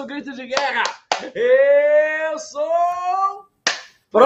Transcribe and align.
nosso 0.00 0.06
grito 0.06 0.32
de 0.32 0.46
guerra. 0.46 0.82
Eu 1.34 2.38
sou 2.38 3.44
Pro! 4.10 4.20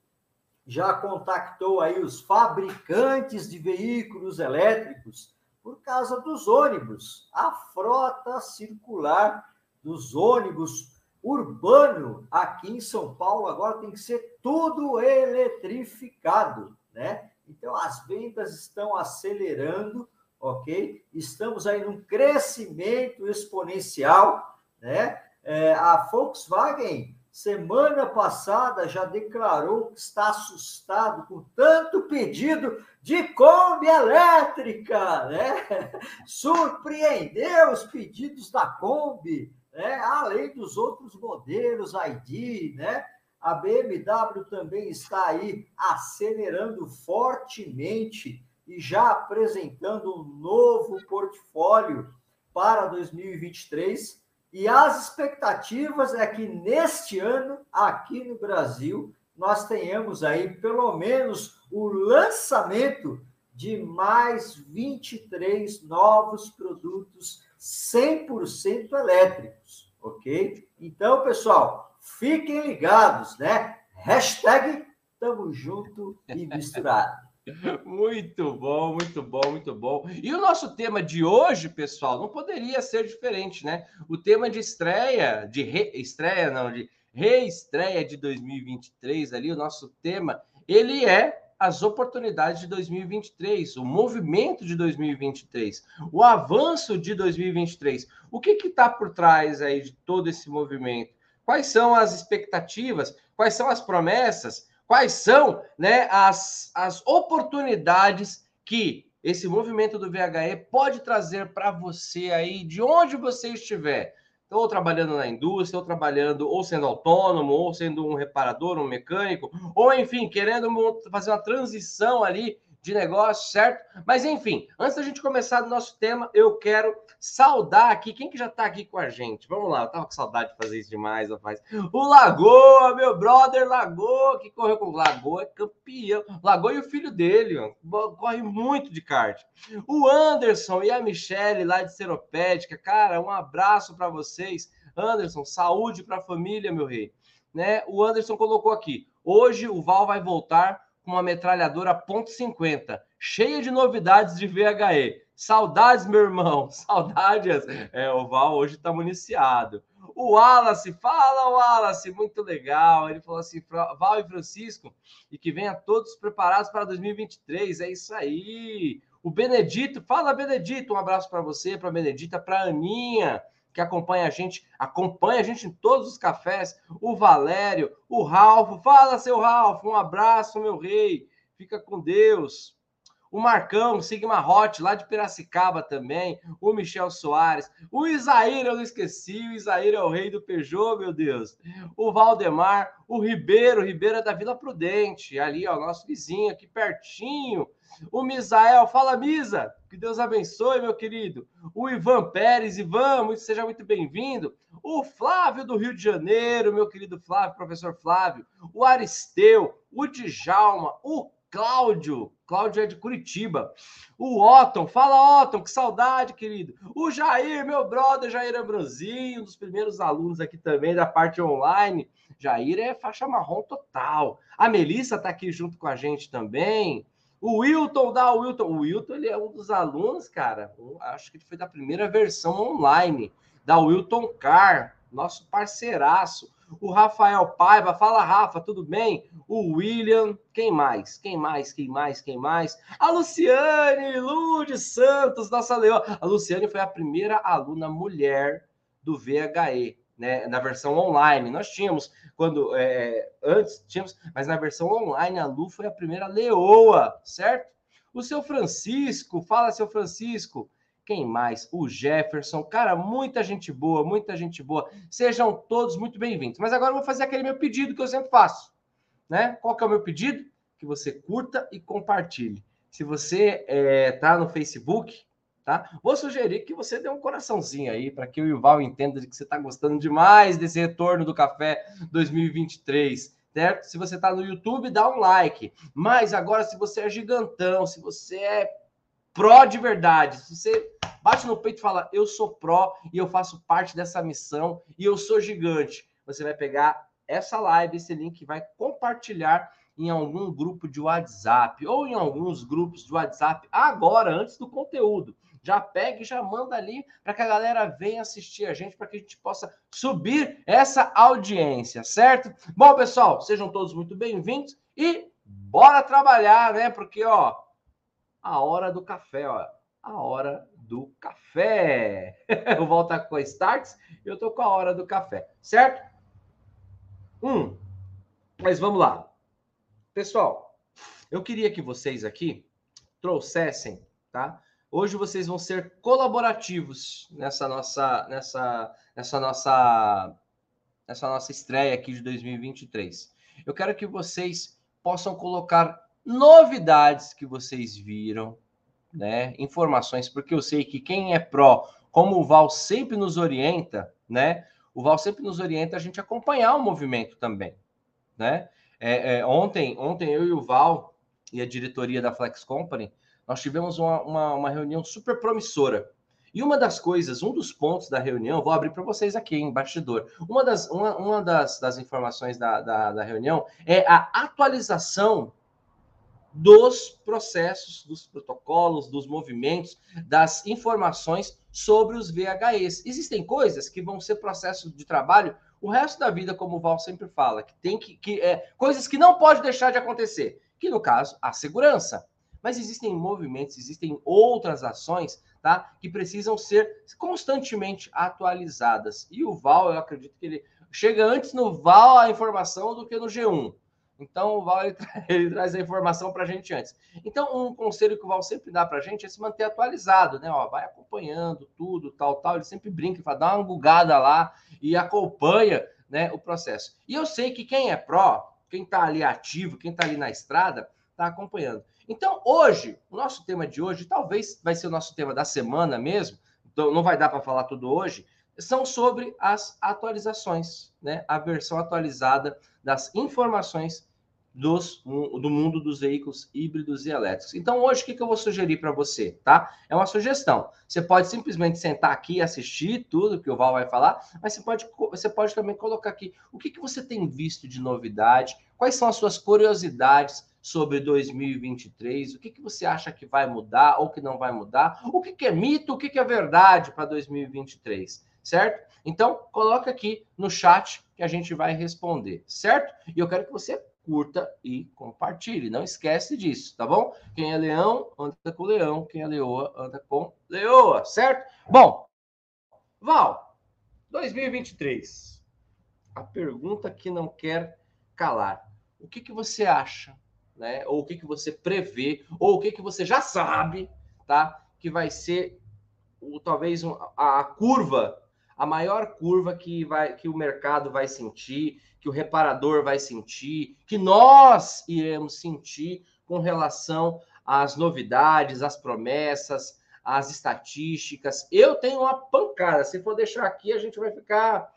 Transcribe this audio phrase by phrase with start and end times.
[0.66, 7.28] já contactou aí os fabricantes de veículos elétricos por causa dos ônibus.
[7.32, 9.44] A frota circular
[9.80, 10.97] dos ônibus
[11.28, 17.30] urbano aqui em São Paulo agora tem que ser tudo eletrificado, né?
[17.46, 20.08] Então as vendas estão acelerando,
[20.40, 21.04] ok?
[21.12, 25.22] Estamos aí num crescimento exponencial, né?
[25.42, 33.86] É, a Volkswagen semana passada já declarou que está assustado com tanto pedido de Kombi
[33.86, 35.92] elétrica, né?
[36.26, 39.94] Surpreendeu os pedidos da Kombi né?
[39.94, 43.04] além dos outros modelos ID, né?
[43.40, 52.12] A BMW também está aí acelerando fortemente e já apresentando um novo portfólio
[52.52, 54.20] para 2023.
[54.52, 61.62] E as expectativas é que neste ano, aqui no Brasil, nós tenhamos aí pelo menos
[61.70, 63.24] o lançamento
[63.54, 70.68] de mais 23 novos produtos 100% elétricos, ok?
[70.78, 73.78] Então, pessoal, fiquem ligados, né?
[73.96, 74.86] Hashtag
[75.18, 77.28] tamo junto e misturado.
[77.84, 80.06] Muito bom, muito bom, muito bom.
[80.22, 83.86] E o nosso tema de hoje, pessoal, não poderia ser diferente, né?
[84.06, 85.90] O tema de estreia, de re...
[85.94, 92.66] estreia, não, de reestreia de 2023 ali, o nosso tema, ele é as oportunidades de
[92.68, 98.06] 2023, o movimento de 2023, o avanço de 2023.
[98.30, 101.12] O que está por trás aí de todo esse movimento?
[101.44, 103.16] Quais são as expectativas?
[103.36, 104.68] Quais são as promessas?
[104.86, 112.30] Quais são né, as, as oportunidades que esse movimento do VHE pode trazer para você
[112.30, 114.14] aí, de onde você estiver?
[114.50, 119.50] Ou trabalhando na indústria, ou trabalhando, ou sendo autônomo, ou sendo um reparador, um mecânico,
[119.74, 120.68] ou enfim, querendo
[121.10, 123.84] fazer uma transição ali de negócio, certo?
[124.06, 128.38] Mas enfim, antes da gente começar o nosso tema, eu quero saudar aqui quem que
[128.38, 129.48] já tá aqui com a gente.
[129.48, 131.60] Vamos lá, eu tava com saudade de fazer isso demais, rapaz.
[131.92, 136.24] O Lagoa, meu brother Lagoa, que correu com o Lagoa, é campeão.
[136.42, 139.42] Lagoa e o filho dele, ó, corre muito de kart.
[139.86, 144.70] O Anderson e a Michelle lá de Seropédica, cara, um abraço para vocês.
[144.96, 147.12] Anderson, saúde para a família, meu rei.
[147.54, 147.82] Né?
[147.86, 153.70] O Anderson colocou aqui: hoje o Val vai voltar com uma metralhadora .50, cheia de
[153.70, 155.22] novidades de VHE.
[155.34, 157.64] Saudades, meu irmão, saudades.
[157.94, 159.82] É, o Val hoje está municiado.
[160.14, 163.08] O Wallace, fala Wallace, muito legal.
[163.08, 163.62] Ele falou assim:
[163.98, 164.94] Val e Francisco,
[165.32, 167.80] e que venha todos preparados para 2023.
[167.80, 169.00] É isso aí.
[169.22, 174.30] O Benedito, fala Benedito, um abraço para você, para Benedita, para Aninha que acompanha a
[174.30, 179.88] gente, acompanha a gente em todos os cafés, o Valério, o Ralfo, fala seu Ralfo,
[179.88, 182.76] um abraço, meu rei, fica com Deus.
[183.30, 188.82] O Marcão, Sigma Hot, lá de Piracicaba também, o Michel Soares, o Isaír, eu não
[188.82, 191.58] esqueci, o Isaír é o rei do Peugeot, meu Deus.
[191.94, 196.66] O Valdemar, o Ribeiro, o Ribeiro é da Vila Prudente, ali, ó, nosso vizinho, aqui
[196.66, 197.68] pertinho.
[198.12, 201.48] O Misael, fala Misa, que Deus abençoe, meu querido.
[201.74, 204.54] O Ivan Pérez, Ivan, muito, seja muito bem-vindo.
[204.82, 208.46] O Flávio do Rio de Janeiro, meu querido Flávio, professor Flávio.
[208.72, 213.72] O Aristeu, o Djalma, o Cláudio, Cláudio é de Curitiba.
[214.18, 216.74] O Otton, fala Otton, que saudade, querido.
[216.94, 222.08] O Jair, meu brother, Jair Ambrosinho, um dos primeiros alunos aqui também da parte online.
[222.38, 224.38] Jair é faixa marrom total.
[224.56, 227.06] A Melissa está aqui junto com a gente também.
[227.40, 228.64] O Wilton da Wilton.
[228.64, 230.74] O Wilton ele é um dos alunos, cara.
[231.00, 233.32] Acho que ele foi da primeira versão online
[233.64, 236.52] da Wilton Car, nosso parceiraço.
[236.80, 239.30] O Rafael Paiva, fala Rafa, tudo bem?
[239.46, 241.16] O William, quem mais?
[241.16, 241.72] Quem mais?
[241.72, 242.20] Quem mais?
[242.20, 242.78] Quem mais?
[242.98, 246.18] A Luciane, Lu de Santos, nossa leoa.
[246.20, 248.68] A Luciane foi a primeira aluna mulher
[249.02, 251.50] do VHE né, na versão online.
[251.50, 256.26] Nós tínhamos, quando é, antes tínhamos, mas na versão online a Lu foi a primeira
[256.26, 257.70] leoa, certo?
[258.12, 260.68] O seu Francisco, fala seu Francisco.
[261.06, 261.68] Quem mais?
[261.72, 262.62] O Jefferson.
[262.62, 264.90] Cara, muita gente boa, muita gente boa.
[265.10, 266.58] Sejam todos muito bem-vindos.
[266.58, 268.72] Mas agora eu vou fazer aquele meu pedido que eu sempre faço.
[269.28, 269.56] Né?
[269.62, 270.44] Qual que é o meu pedido?
[270.78, 272.62] Que você curta e compartilhe.
[272.90, 273.64] Se você
[274.12, 275.24] está é, no Facebook,
[275.68, 275.98] tá?
[276.02, 279.36] Vou sugerir que você dê um coraçãozinho aí para que o Ival entenda de que
[279.36, 283.36] você está gostando demais desse retorno do Café 2023.
[283.52, 283.84] Certo?
[283.84, 285.70] Se você está no YouTube, dá um like.
[285.92, 288.70] Mas agora, se você é gigantão, se você é
[289.34, 290.90] pró de verdade, se você
[291.22, 295.04] bate no peito e fala, eu sou pró e eu faço parte dessa missão e
[295.04, 300.88] eu sou gigante, você vai pegar essa live, esse link, vai compartilhar em algum grupo
[300.88, 305.36] de WhatsApp ou em alguns grupos de WhatsApp agora, antes do conteúdo
[305.68, 309.06] já pega e já manda ali para que a galera venha assistir a gente, para
[309.06, 312.50] que a gente possa subir essa audiência, certo?
[312.74, 316.88] Bom, pessoal, sejam todos muito bem-vindos e bora trabalhar, né?
[316.88, 317.54] Porque, ó,
[318.40, 319.66] a hora do café, ó,
[320.02, 322.42] a hora do café.
[322.78, 326.02] eu volto com a Starts e eu tô com a hora do café, certo?
[327.42, 327.76] Hum,
[328.56, 329.30] mas vamos lá.
[330.14, 330.78] Pessoal,
[331.30, 332.66] eu queria que vocês aqui
[333.20, 334.62] trouxessem, tá?
[334.90, 340.34] Hoje vocês vão ser colaborativos nessa nossa, nessa, nessa nossa,
[341.06, 343.34] nessa nossa estreia aqui de 2023.
[343.66, 348.56] Eu quero que vocês possam colocar novidades que vocês viram,
[349.12, 349.54] né?
[349.58, 354.66] Informações, porque eu sei que quem é pró, como o Val sempre nos orienta, né?
[354.94, 357.74] O Val sempre nos orienta a gente acompanhar o movimento também,
[358.38, 358.70] né?
[358.98, 361.14] É, é, ontem, ontem eu e o Val
[361.52, 363.12] e a diretoria da Flex Company
[363.48, 366.10] nós tivemos uma, uma, uma reunião super promissora.
[366.52, 369.72] E uma das coisas, um dos pontos da reunião, vou abrir para vocês aqui em
[369.72, 370.30] bastidor.
[370.48, 375.52] Uma das, uma, uma das, das informações da, da, da reunião é a atualização
[376.52, 383.04] dos processos, dos protocolos, dos movimentos, das informações sobre os VHEs.
[383.06, 386.98] Existem coisas que vão ser processo de trabalho o resto da vida, como o Val
[386.98, 390.90] sempre fala, que tem que, que é, coisas que não pode deixar de acontecer, que
[390.90, 392.26] no caso a segurança.
[392.62, 399.28] Mas existem movimentos, existem outras ações, tá, que precisam ser constantemente atualizadas.
[399.30, 403.18] E o Val, eu acredito que ele chega antes no Val a informação do que
[403.18, 403.74] no G1.
[404.18, 404.96] Então, o Val ele,
[405.28, 406.94] ele traz a informação para a gente antes.
[407.24, 410.40] Então, um conselho que o Val sempre dá para a gente é se manter atualizado,
[410.40, 410.50] né?
[410.50, 412.56] Ó, vai acompanhando tudo, tal, tal.
[412.56, 416.96] Ele sempre brinca, fala, dá uma bugada lá e acompanha né, o processo.
[417.06, 420.30] E eu sei que quem é pró, quem está ali ativo, quem está ali na
[420.30, 421.84] estrada, está acompanhando.
[422.08, 425.98] Então, hoje, o nosso tema de hoje, talvez vai ser o nosso tema da semana
[425.98, 426.38] mesmo,
[426.72, 428.26] então não vai dar para falar tudo hoje,
[428.58, 431.24] são sobre as atualizações, né?
[431.28, 434.08] A versão atualizada das informações
[434.54, 437.54] dos, do mundo dos veículos híbridos e elétricos.
[437.54, 439.72] Então, hoje, o que, eu vou sugerir para você, tá?
[439.88, 440.70] É uma sugestão.
[440.88, 444.62] Você pode simplesmente sentar aqui e assistir tudo que o Val vai falar, mas você
[444.62, 448.94] pode, você pode também colocar aqui o que, que você tem visto de novidade, quais
[448.94, 454.10] são as suas curiosidades sobre 2023, o que, que você acha que vai mudar ou
[454.10, 457.06] que não vai mudar, o que, que é mito, o que, que é verdade para
[457.06, 458.88] 2023, certo?
[459.04, 462.92] Então, coloca aqui no chat que a gente vai responder, certo?
[463.14, 465.68] E eu quero que você curta e compartilhe.
[465.68, 467.14] Não esquece disso, tá bom?
[467.34, 469.04] Quem é leão, anda com leão.
[469.04, 471.46] Quem é leoa, anda com leoa, certo?
[471.68, 472.08] Bom,
[473.00, 473.56] Val,
[474.10, 475.44] 2023.
[476.14, 477.78] A pergunta que não quer
[478.16, 478.66] calar.
[478.98, 480.18] O que, que você acha,
[480.58, 480.84] né?
[480.86, 483.88] Ou o que, que você prevê, ou o que, que você já sabe,
[484.26, 484.62] tá?
[484.78, 485.60] Que vai ser
[486.20, 486.82] o, talvez
[487.16, 488.20] a, a curva,
[488.56, 493.76] a maior curva que, vai, que o mercado vai sentir, que o reparador vai sentir,
[493.86, 501.46] que nós iremos sentir com relação às novidades, às promessas, às estatísticas.
[501.50, 502.84] Eu tenho uma pancada.
[502.84, 504.72] Se for deixar aqui, a gente vai ficar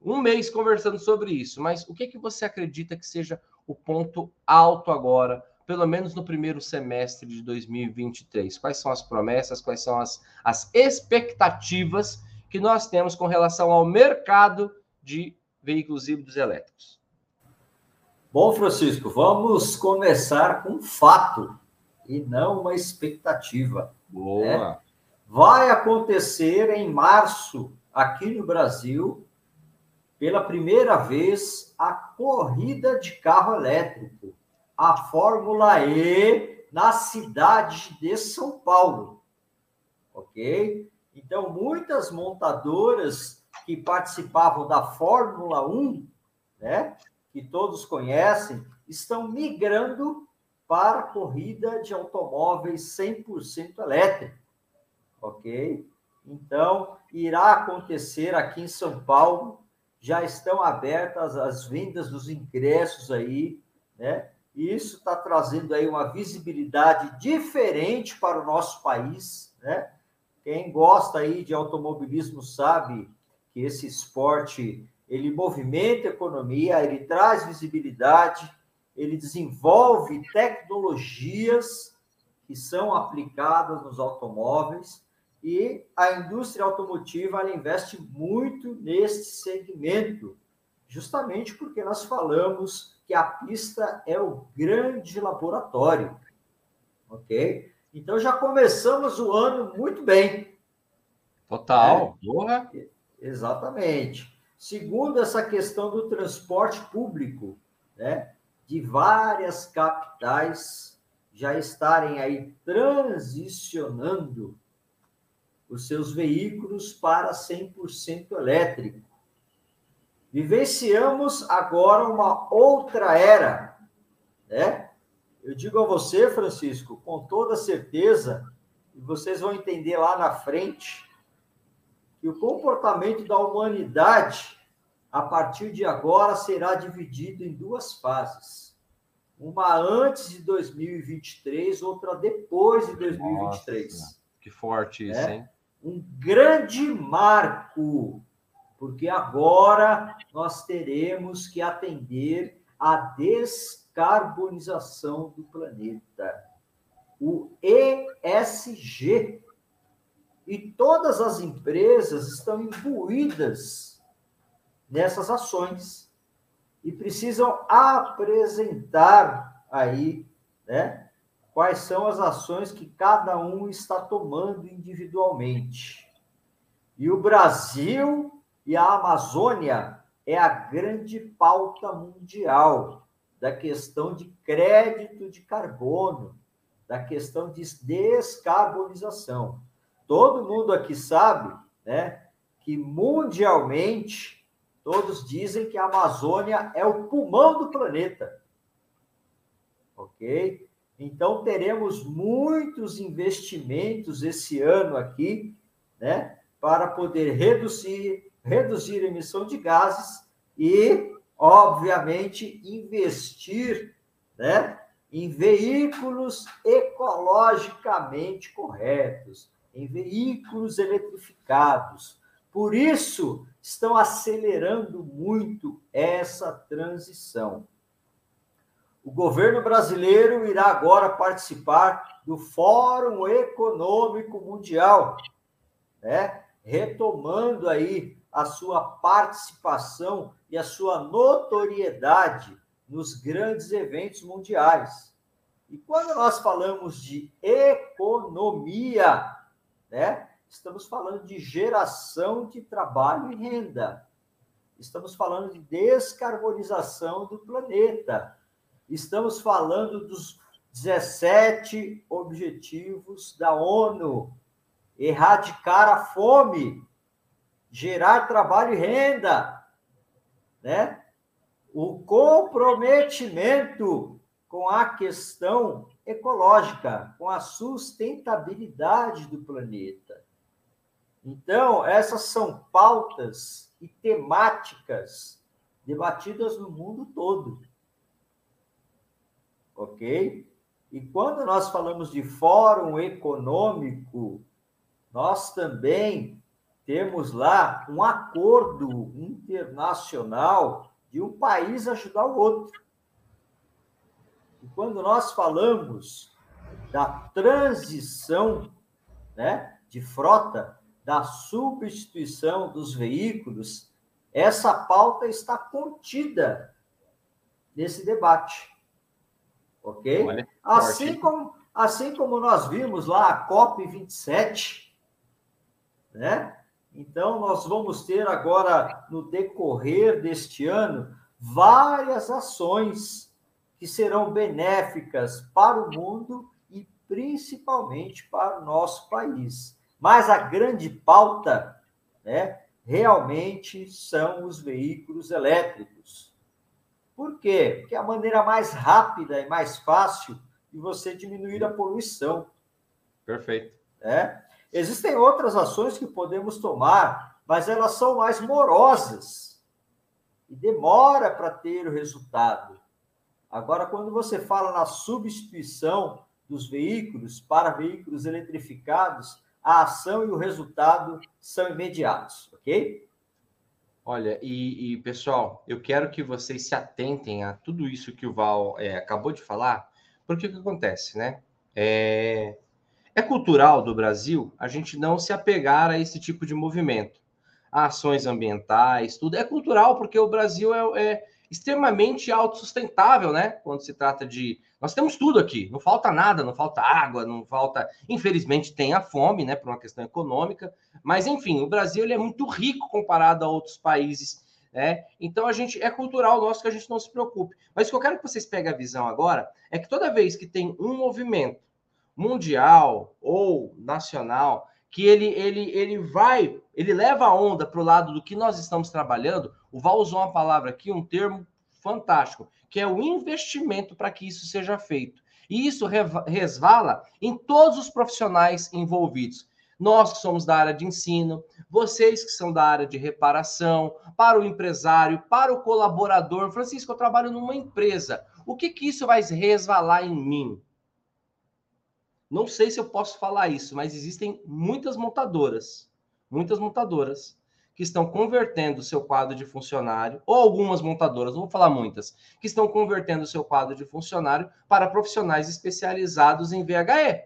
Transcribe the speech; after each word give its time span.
um 0.00 0.20
mês 0.20 0.50
conversando 0.50 0.98
sobre 0.98 1.32
isso. 1.32 1.60
Mas 1.62 1.88
o 1.88 1.94
que, 1.94 2.06
que 2.06 2.18
você 2.18 2.44
acredita 2.44 2.96
que 2.96 3.06
seja 3.06 3.40
o 3.66 3.74
ponto 3.74 4.32
alto 4.46 4.90
agora, 4.90 5.44
pelo 5.66 5.86
menos 5.86 6.14
no 6.14 6.24
primeiro 6.24 6.60
semestre 6.60 7.28
de 7.28 7.42
2023? 7.42 8.58
Quais 8.58 8.78
são 8.78 8.92
as 8.92 9.02
promessas, 9.02 9.60
quais 9.60 9.82
são 9.82 10.00
as, 10.00 10.22
as 10.42 10.70
expectativas 10.74 12.22
que 12.50 12.60
nós 12.60 12.86
temos 12.86 13.14
com 13.14 13.26
relação 13.26 13.70
ao 13.72 13.84
mercado 13.84 14.70
de 15.02 15.36
veículos 15.62 16.08
híbridos 16.08 16.36
elétricos? 16.36 17.00
Bom, 18.32 18.52
Francisco, 18.52 19.08
vamos 19.10 19.76
começar 19.76 20.62
com 20.62 20.74
um 20.74 20.82
fato 20.82 21.58
e 22.06 22.20
não 22.20 22.60
uma 22.60 22.74
expectativa. 22.74 23.94
Boa. 24.08 24.44
Né? 24.44 24.78
Vai 25.26 25.70
acontecer 25.70 26.70
em 26.70 26.92
março, 26.92 27.72
aqui 27.92 28.34
no 28.34 28.44
Brasil, 28.44 29.23
pela 30.24 30.42
primeira 30.42 30.96
vez, 30.96 31.74
a 31.78 31.92
corrida 31.92 32.98
de 32.98 33.12
carro 33.16 33.56
elétrico, 33.56 34.34
a 34.74 34.96
Fórmula 34.96 35.84
E, 35.84 36.66
na 36.72 36.92
cidade 36.92 37.94
de 38.00 38.16
São 38.16 38.58
Paulo. 38.58 39.22
Ok? 40.14 40.90
Então, 41.14 41.50
muitas 41.50 42.10
montadoras 42.10 43.44
que 43.66 43.76
participavam 43.76 44.66
da 44.66 44.82
Fórmula 44.82 45.68
1, 45.68 46.08
né, 46.58 46.96
que 47.30 47.42
todos 47.46 47.84
conhecem, 47.84 48.64
estão 48.88 49.28
migrando 49.28 50.26
para 50.66 51.00
a 51.00 51.02
corrida 51.02 51.82
de 51.82 51.92
automóveis 51.92 52.96
100% 52.98 53.78
elétrico. 53.78 54.38
Ok? 55.20 55.86
Então, 56.24 56.96
irá 57.12 57.52
acontecer 57.52 58.34
aqui 58.34 58.62
em 58.62 58.68
São 58.68 59.04
Paulo, 59.04 59.62
já 60.04 60.22
estão 60.22 60.62
abertas 60.62 61.34
as 61.34 61.64
vendas 61.64 62.10
dos 62.10 62.28
ingressos 62.28 63.10
aí, 63.10 63.58
né? 63.98 64.28
E 64.54 64.70
isso 64.70 64.98
está 64.98 65.16
trazendo 65.16 65.74
aí 65.74 65.88
uma 65.88 66.12
visibilidade 66.12 67.18
diferente 67.18 68.20
para 68.20 68.38
o 68.38 68.44
nosso 68.44 68.82
país, 68.82 69.56
né? 69.62 69.90
Quem 70.42 70.70
gosta 70.70 71.20
aí 71.20 71.42
de 71.42 71.54
automobilismo 71.54 72.42
sabe 72.42 73.08
que 73.54 73.60
esse 73.60 73.86
esporte 73.86 74.86
ele 75.08 75.30
movimenta 75.30 76.08
a 76.08 76.10
economia, 76.10 76.84
ele 76.84 77.06
traz 77.06 77.46
visibilidade, 77.46 78.46
ele 78.94 79.16
desenvolve 79.16 80.20
tecnologias 80.34 81.96
que 82.46 82.54
são 82.54 82.94
aplicadas 82.94 83.82
nos 83.82 83.98
automóveis 83.98 85.02
e 85.44 85.86
a 85.94 86.12
indústria 86.12 86.64
automotiva 86.64 87.40
ela 87.40 87.54
investe 87.54 88.00
muito 88.00 88.74
nesse 88.76 89.42
segmento, 89.42 90.38
justamente 90.88 91.54
porque 91.54 91.84
nós 91.84 92.02
falamos 92.02 92.98
que 93.06 93.12
a 93.12 93.22
pista 93.22 94.02
é 94.06 94.18
o 94.18 94.46
grande 94.56 95.20
laboratório, 95.20 96.18
ok? 97.10 97.70
Então 97.92 98.18
já 98.18 98.32
começamos 98.32 99.20
o 99.20 99.34
ano 99.34 99.74
muito 99.76 100.02
bem. 100.02 100.56
Total, 101.46 102.18
é. 102.72 102.88
Exatamente. 103.20 104.40
Segundo 104.56 105.20
essa 105.20 105.44
questão 105.44 105.90
do 105.90 106.08
transporte 106.08 106.80
público, 106.90 107.58
né, 107.94 108.34
de 108.66 108.80
várias 108.80 109.66
capitais 109.66 110.98
já 111.34 111.58
estarem 111.58 112.18
aí 112.18 112.54
transicionando 112.64 114.58
os 115.68 115.86
seus 115.88 116.12
veículos 116.12 116.92
para 116.92 117.32
100% 117.32 118.32
elétrico. 118.32 119.00
Vivenciamos 120.32 121.48
agora 121.48 122.08
uma 122.08 122.52
outra 122.52 123.16
era, 123.16 123.78
né? 124.48 124.90
Eu 125.42 125.54
digo 125.54 125.78
a 125.78 125.86
você, 125.86 126.30
Francisco, 126.30 127.00
com 127.04 127.26
toda 127.26 127.54
certeza, 127.54 128.50
e 128.94 129.00
vocês 129.00 129.40
vão 129.40 129.52
entender 129.52 129.96
lá 129.96 130.16
na 130.16 130.32
frente, 130.32 131.08
que 132.18 132.28
o 132.28 132.38
comportamento 132.38 133.24
da 133.24 133.36
humanidade, 133.36 134.58
a 135.12 135.20
partir 135.20 135.70
de 135.70 135.84
agora, 135.84 136.34
será 136.34 136.74
dividido 136.74 137.44
em 137.44 137.52
duas 137.52 138.00
fases. 138.00 138.74
Uma 139.38 139.76
antes 139.76 140.30
de 140.30 140.42
2023, 140.42 141.82
outra 141.82 142.14
depois 142.14 142.86
de 142.86 142.96
2023. 142.96 143.92
Nossa, 143.92 144.16
que 144.40 144.50
forte 144.50 145.10
isso, 145.10 145.20
é? 145.20 145.34
hein? 145.34 145.48
Um 145.84 146.02
grande 146.18 146.88
marco, 146.88 148.24
porque 148.78 149.08
agora 149.08 150.16
nós 150.32 150.64
teremos 150.64 151.46
que 151.46 151.60
atender 151.60 152.58
à 152.78 152.96
descarbonização 152.96 155.34
do 155.36 155.44
planeta. 155.44 156.42
O 157.20 157.50
ESG, 157.62 159.42
E 160.46 160.58
todas 160.72 161.22
as 161.22 161.40
empresas 161.40 162.28
estão 162.28 162.60
imbuídas 162.60 164.02
nessas 164.90 165.30
ações 165.30 166.12
e 166.82 166.92
precisam 166.92 167.64
apresentar 167.68 169.64
aí, 169.70 170.26
né, 170.66 171.03
quais 171.54 171.78
são 171.78 172.08
as 172.08 172.18
ações 172.18 172.72
que 172.72 172.84
cada 172.84 173.38
um 173.38 173.68
está 173.68 174.00
tomando 174.00 174.66
individualmente. 174.66 176.12
E 176.98 177.08
o 177.08 177.20
Brasil 177.20 178.42
e 178.66 178.76
a 178.76 178.84
Amazônia 178.84 180.02
é 180.26 180.36
a 180.36 180.48
grande 180.48 181.20
pauta 181.20 181.92
mundial 181.92 183.06
da 183.40 183.54
questão 183.54 184.14
de 184.14 184.24
crédito 184.42 185.30
de 185.30 185.42
carbono, 185.42 186.36
da 186.88 187.02
questão 187.02 187.52
de 187.52 187.62
descarbonização. 187.84 189.62
Todo 190.08 190.48
mundo 190.48 190.72
aqui 190.72 190.94
sabe, 190.94 191.54
né, 191.84 192.26
que 192.58 192.76
mundialmente 192.76 194.44
todos 194.82 195.24
dizem 195.26 195.68
que 195.68 195.78
a 195.78 195.84
Amazônia 195.84 196.72
é 196.74 196.84
o 196.84 197.04
pulmão 197.04 197.58
do 197.58 197.70
planeta. 197.70 198.42
OK? 199.96 200.68
Então 200.98 201.42
teremos 201.42 202.04
muitos 202.04 203.00
investimentos 203.00 204.22
esse 204.22 204.60
ano 204.62 204.96
aqui, 204.96 205.54
né, 205.98 206.38
para 206.60 206.88
poder 206.88 207.32
reduzir 207.32 208.32
reduzir 208.44 209.02
a 209.02 209.08
emissão 209.08 209.46
de 209.46 209.56
gases 209.56 210.22
e, 210.56 211.12
obviamente, 211.36 212.60
investir, 212.62 213.96
né, 214.36 214.78
em 215.10 215.30
veículos 215.30 216.44
ecologicamente 216.64 218.52
corretos, 218.52 219.50
em 219.72 219.86
veículos 219.86 220.78
eletrificados. 220.78 222.20
Por 222.52 222.74
isso, 222.74 223.46
estão 223.62 223.96
acelerando 223.96 225.02
muito 225.02 225.80
essa 225.92 226.52
transição. 226.52 227.66
O 229.04 229.12
governo 229.12 229.62
brasileiro 229.62 230.46
irá 230.46 230.64
agora 230.64 231.10
participar 231.10 232.22
do 232.24 232.38
Fórum 232.38 233.28
Econômico 233.28 234.40
Mundial, 234.40 235.18
né? 236.02 236.42
retomando 236.62 237.68
aí 237.68 238.16
a 238.32 238.46
sua 238.46 238.80
participação 238.82 240.32
e 240.48 240.56
a 240.56 240.64
sua 240.64 241.00
notoriedade 241.00 242.58
nos 242.88 243.14
grandes 243.14 243.70
eventos 243.72 244.22
mundiais. 244.22 245.14
E 245.68 245.76
quando 245.76 246.14
nós 246.14 246.38
falamos 246.38 247.02
de 247.02 247.30
economia, 247.42 249.36
né, 249.90 250.30
estamos 250.48 250.86
falando 250.86 251.24
de 251.24 251.38
geração 251.38 252.46
de 252.46 252.62
trabalho 252.62 253.32
e 253.32 253.36
renda. 253.36 254.08
Estamos 254.78 255.14
falando 255.14 255.52
de 255.52 255.60
descarbonização 255.60 257.26
do 257.26 257.38
planeta. 257.38 258.36
Estamos 258.88 259.40
falando 259.40 260.06
dos 260.06 260.40
17 260.72 262.06
objetivos 262.08 263.36
da 263.38 263.52
ONU. 263.54 264.32
Erradicar 264.98 265.88
a 265.88 266.04
fome, 266.04 266.84
gerar 267.70 268.26
trabalho 268.28 268.74
e 268.74 268.76
renda, 268.76 269.64
né? 270.62 271.02
O 271.72 272.00
comprometimento 272.00 274.20
com 274.48 274.68
a 274.68 274.90
questão 274.90 275.88
ecológica, 276.06 277.14
com 277.18 277.28
a 277.28 277.40
sustentabilidade 277.40 279.26
do 279.26 279.38
planeta. 279.38 280.22
Então, 281.24 281.84
essas 281.84 282.26
são 282.26 282.64
pautas 282.70 283.74
e 283.80 283.88
temáticas 283.88 285.42
debatidas 285.84 286.56
no 286.58 286.70
mundo 286.70 287.06
todo. 287.06 287.60
Ok? 289.74 290.48
E 290.92 291.00
quando 291.00 291.44
nós 291.44 291.70
falamos 291.70 292.10
de 292.10 292.22
fórum 292.22 292.98
econômico, 292.98 294.44
nós 295.12 295.52
também 295.54 296.42
temos 296.86 297.32
lá 297.32 297.86
um 297.88 298.02
acordo 298.02 299.12
internacional 299.16 300.92
de 301.10 301.20
um 301.20 301.32
país 301.32 301.88
ajudar 301.88 302.26
o 302.26 302.36
outro. 302.36 302.82
E 304.62 304.68
quando 304.68 305.02
nós 305.02 305.32
falamos 305.32 306.36
da 306.90 307.06
transição 307.34 308.70
né, 309.36 309.78
de 309.88 310.00
frota, 310.00 310.78
da 311.04 311.22
substituição 311.22 312.72
dos 312.72 312.94
veículos, 312.94 313.92
essa 314.32 314.72
pauta 314.72 315.26
está 315.26 315.56
contida 315.56 316.74
nesse 317.76 318.04
debate. 318.06 318.73
Ok? 319.84 320.24
Olha, 320.26 320.48
assim, 320.62 321.14
como, 321.14 321.54
assim 321.74 322.16
como 322.16 322.40
nós 322.40 322.68
vimos 322.68 323.06
lá 323.06 323.28
a 323.28 323.48
COP27, 323.48 324.90
né? 326.14 326.58
Então, 326.94 327.38
nós 327.38 327.66
vamos 327.66 328.04
ter 328.04 328.26
agora, 328.26 329.06
no 329.10 329.30
decorrer 329.30 330.22
deste 330.22 330.66
ano, 330.66 331.14
várias 331.38 332.30
ações 332.30 333.32
que 333.76 333.86
serão 333.86 334.32
benéficas 334.32 335.42
para 335.52 335.82
o 335.82 335.90
mundo 335.90 336.50
e 336.70 336.88
principalmente 337.06 338.28
para 338.30 338.60
o 338.60 338.64
nosso 338.64 339.10
país. 339.10 339.76
Mas 340.00 340.30
a 340.30 340.38
grande 340.38 340.88
pauta, 340.88 341.78
né, 342.24 342.62
realmente 342.84 343.90
são 343.90 344.46
os 344.46 344.60
veículos 344.60 345.30
elétricos. 345.30 346.33
Por 347.16 347.38
quê? 347.38 347.78
Porque 347.80 347.94
é 347.94 347.98
a 347.98 348.02
maneira 348.02 348.42
mais 348.42 348.72
rápida 348.72 349.40
e 349.40 349.48
mais 349.48 349.78
fácil 349.78 350.38
de 350.72 350.78
você 350.78 351.14
diminuir 351.14 351.62
a 351.62 351.72
poluição. 351.72 352.46
Perfeito. 353.24 353.74
É? 354.00 354.42
Existem 354.72 355.16
outras 355.16 355.54
ações 355.54 355.96
que 355.96 356.06
podemos 356.06 356.58
tomar, 356.58 357.40
mas 357.46 357.68
elas 357.68 357.92
são 357.92 358.16
mais 358.16 358.40
morosas 358.40 359.62
e 360.48 360.56
demora 360.56 361.30
para 361.30 361.50
ter 361.50 361.86
o 361.86 361.92
resultado. 361.92 362.80
Agora, 363.50 363.86
quando 363.86 364.10
você 364.10 364.40
fala 364.40 364.72
na 364.72 364.84
substituição 364.84 366.24
dos 366.48 366.68
veículos 366.68 367.40
para 367.40 367.70
veículos 367.70 368.26
eletrificados, 368.26 369.42
a 369.62 369.82
ação 369.82 370.24
e 370.24 370.30
o 370.30 370.36
resultado 370.36 371.20
são 371.40 371.68
imediatos, 371.68 372.52
ok? 372.52 373.08
Olha, 374.06 374.38
e, 374.42 374.92
e 374.92 374.96
pessoal, 374.98 375.64
eu 375.66 375.80
quero 375.80 376.10
que 376.10 376.22
vocês 376.22 376.66
se 376.66 376.74
atentem 376.74 377.42
a 377.42 377.54
tudo 377.54 377.88
isso 377.88 378.14
que 378.14 378.26
o 378.26 378.34
Val 378.34 378.78
é, 378.78 378.96
acabou 378.96 379.32
de 379.32 379.40
falar, 379.40 379.88
porque 380.26 380.46
o 380.46 380.52
que 380.52 380.58
acontece, 380.58 381.16
né? 381.16 381.40
É, 381.74 382.58
é 383.14 383.22
cultural 383.22 383.82
do 383.82 383.94
Brasil 383.94 384.52
a 384.58 384.68
gente 384.68 384.98
não 384.98 385.18
se 385.18 385.32
apegar 385.32 385.90
a 385.90 385.98
esse 385.98 386.20
tipo 386.20 386.44
de 386.44 386.52
movimento, 386.52 387.18
a 387.72 387.86
ações 387.86 388.26
ambientais, 388.26 389.16
tudo. 389.16 389.38
É 389.38 389.44
cultural 389.44 389.96
porque 389.96 390.18
o 390.18 390.28
Brasil 390.28 390.74
é, 390.74 391.02
é 391.02 391.24
extremamente 391.54 392.32
autossustentável, 392.32 393.32
né? 393.32 393.50
Quando 393.50 393.80
se 393.82 393.94
trata 393.94 394.26
de. 394.26 394.60
Nós 394.80 394.92
temos 394.92 395.16
tudo 395.16 395.38
aqui, 395.38 395.70
não 395.70 395.78
falta 395.80 396.10
nada, 396.10 396.42
não 396.42 396.52
falta 396.52 396.82
água, 396.82 397.24
não 397.24 397.46
falta. 397.46 397.88
Infelizmente 398.08 398.74
tem 398.74 398.92
a 398.92 399.00
fome, 399.00 399.44
né? 399.44 399.54
Por 399.54 399.68
uma 399.68 399.78
questão 399.78 400.04
econômica, 400.04 400.74
mas 401.02 401.26
enfim, 401.26 401.60
o 401.62 401.68
Brasil 401.68 402.04
ele 402.04 402.12
é 402.12 402.18
muito 402.18 402.46
rico 402.46 402.88
comparado 402.88 403.44
a 403.44 403.48
outros 403.48 403.78
países. 403.78 404.44
né? 404.72 405.04
então 405.20 405.46
a 405.46 405.52
gente 405.52 405.80
é 405.80 405.88
cultural 405.88 406.40
nosso 406.40 406.60
que 406.60 406.66
a 406.66 406.72
gente 406.72 406.90
não 406.90 406.98
se 406.98 407.10
preocupe. 407.10 407.56
Mas 407.72 407.86
o 407.86 407.90
que 407.90 407.96
eu 407.96 408.00
quero 408.00 408.16
que 408.16 408.28
vocês 408.28 408.44
peguem 408.44 408.72
a 408.72 408.76
visão 408.76 409.06
agora 409.06 409.48
é 409.70 409.78
que 409.78 409.88
toda 409.88 410.12
vez 410.12 410.34
que 410.34 410.48
tem 410.48 410.76
um 410.80 410.96
movimento 410.96 411.60
mundial 412.16 413.14
ou 413.20 413.72
nacional, 413.78 414.68
que 414.94 415.04
ele, 415.04 415.26
ele, 415.26 415.72
ele 415.72 415.98
vai, 415.98 416.56
ele 416.72 416.94
leva 416.94 417.24
a 417.24 417.34
onda 417.34 417.66
para 417.66 417.80
o 417.80 417.84
lado 417.84 418.14
do 418.14 418.22
que 418.22 418.36
nós 418.36 418.60
estamos 418.60 418.90
trabalhando. 418.90 419.52
O 419.72 419.80
Val 419.80 419.98
usou 419.98 420.20
uma 420.20 420.32
palavra 420.32 420.70
aqui, 420.70 420.92
um 420.92 421.04
termo 421.04 421.44
fantástico, 421.82 422.48
que 422.70 422.78
é 422.78 422.86
o 422.86 423.02
investimento 423.02 423.96
para 423.96 424.12
que 424.12 424.24
isso 424.24 424.46
seja 424.46 424.78
feito. 424.78 425.20
E 425.50 425.66
isso 425.66 425.84
resvala 426.28 427.02
em 427.20 427.36
todos 427.36 427.76
os 427.76 427.90
profissionais 427.90 428.72
envolvidos. 428.72 429.48
Nós 429.80 430.12
que 430.12 430.18
somos 430.20 430.44
da 430.44 430.54
área 430.58 430.72
de 430.72 430.86
ensino, 430.86 431.42
vocês 431.68 432.22
que 432.22 432.30
são 432.30 432.52
da 432.52 432.62
área 432.62 432.86
de 432.86 432.96
reparação, 432.96 433.96
para 434.16 434.38
o 434.38 434.44
empresário, 434.44 435.24
para 435.28 435.52
o 435.52 435.62
colaborador. 435.62 436.52
Francisco, 436.52 436.92
eu 436.92 436.96
trabalho 436.96 437.32
numa 437.32 437.56
empresa. 437.56 438.24
O 438.46 438.54
que, 438.54 438.70
que 438.70 438.86
isso 438.86 439.08
vai 439.08 439.20
resvalar 439.22 440.06
em 440.06 440.14
mim? 440.14 440.62
Não 442.34 442.48
sei 442.48 442.68
se 442.68 442.80
eu 442.80 442.86
posso 442.86 443.16
falar 443.20 443.46
isso, 443.46 443.76
mas 443.76 443.94
existem 443.94 444.42
muitas 444.44 444.96
montadoras, 444.96 445.88
muitas 446.28 446.58
montadoras 446.58 447.38
que 447.76 447.84
estão 447.84 448.10
convertendo 448.10 448.80
o 448.80 448.82
seu 448.82 449.04
quadro 449.04 449.36
de 449.36 449.46
funcionário, 449.46 450.20
ou 450.26 450.34
algumas 450.34 450.82
montadoras, 450.82 451.34
não 451.34 451.42
vou 451.42 451.50
falar 451.50 451.70
muitas, 451.70 452.16
que 452.40 452.48
estão 452.48 452.66
convertendo 452.66 453.22
o 453.22 453.26
seu 453.26 453.44
quadro 453.44 453.76
de 453.76 453.84
funcionário 453.84 454.50
para 454.68 454.88
profissionais 454.88 455.48
especializados 455.48 456.52
em 456.52 456.64
VHE. 456.64 457.22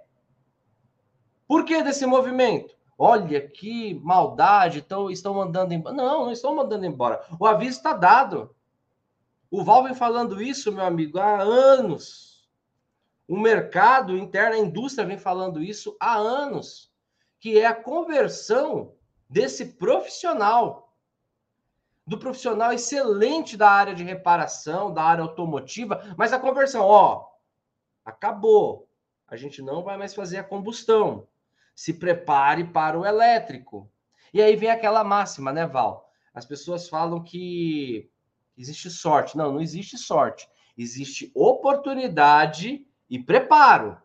Por 1.46 1.64
que 1.64 1.82
desse 1.82 2.04
movimento? 2.04 2.76
olha 2.98 3.48
que 3.48 3.94
maldade, 4.02 4.80
então 4.80 5.08
estão 5.08 5.32
mandando 5.32 5.72
embora. 5.72 5.94
Não, 5.94 6.24
não 6.24 6.32
estão 6.32 6.54
mandando 6.54 6.84
embora. 6.84 7.24
O 7.38 7.46
aviso 7.46 7.78
está 7.78 7.92
dado. 7.92 8.54
O 9.50 9.64
Val 9.64 9.84
vem 9.84 9.94
falando 9.94 10.42
isso, 10.42 10.72
meu 10.72 10.84
amigo, 10.84 11.18
há 11.18 11.40
anos. 11.40 12.27
O 13.28 13.36
mercado 13.38 14.16
interno, 14.16 14.54
a 14.54 14.58
indústria 14.58 15.06
vem 15.06 15.18
falando 15.18 15.62
isso 15.62 15.94
há 16.00 16.16
anos, 16.16 16.90
que 17.38 17.58
é 17.58 17.66
a 17.66 17.74
conversão 17.74 18.94
desse 19.28 19.74
profissional, 19.74 20.94
do 22.06 22.18
profissional 22.18 22.72
excelente 22.72 23.54
da 23.54 23.70
área 23.70 23.94
de 23.94 24.02
reparação, 24.02 24.94
da 24.94 25.02
área 25.02 25.22
automotiva, 25.22 26.02
mas 26.16 26.32
a 26.32 26.38
conversão, 26.38 26.86
ó, 26.86 27.28
acabou. 28.02 28.88
A 29.26 29.36
gente 29.36 29.60
não 29.60 29.82
vai 29.82 29.98
mais 29.98 30.14
fazer 30.14 30.38
a 30.38 30.44
combustão. 30.44 31.28
Se 31.74 31.92
prepare 31.92 32.64
para 32.64 32.98
o 32.98 33.04
elétrico. 33.04 33.92
E 34.32 34.40
aí 34.40 34.56
vem 34.56 34.70
aquela 34.70 35.04
máxima, 35.04 35.52
né, 35.52 35.66
Val? 35.66 36.10
As 36.32 36.46
pessoas 36.46 36.88
falam 36.88 37.22
que 37.22 38.10
existe 38.56 38.88
sorte. 38.90 39.36
Não, 39.36 39.52
não 39.52 39.60
existe 39.60 39.98
sorte. 39.98 40.48
Existe 40.76 41.30
oportunidade 41.34 42.87
e 43.08 43.18
preparo. 43.18 43.96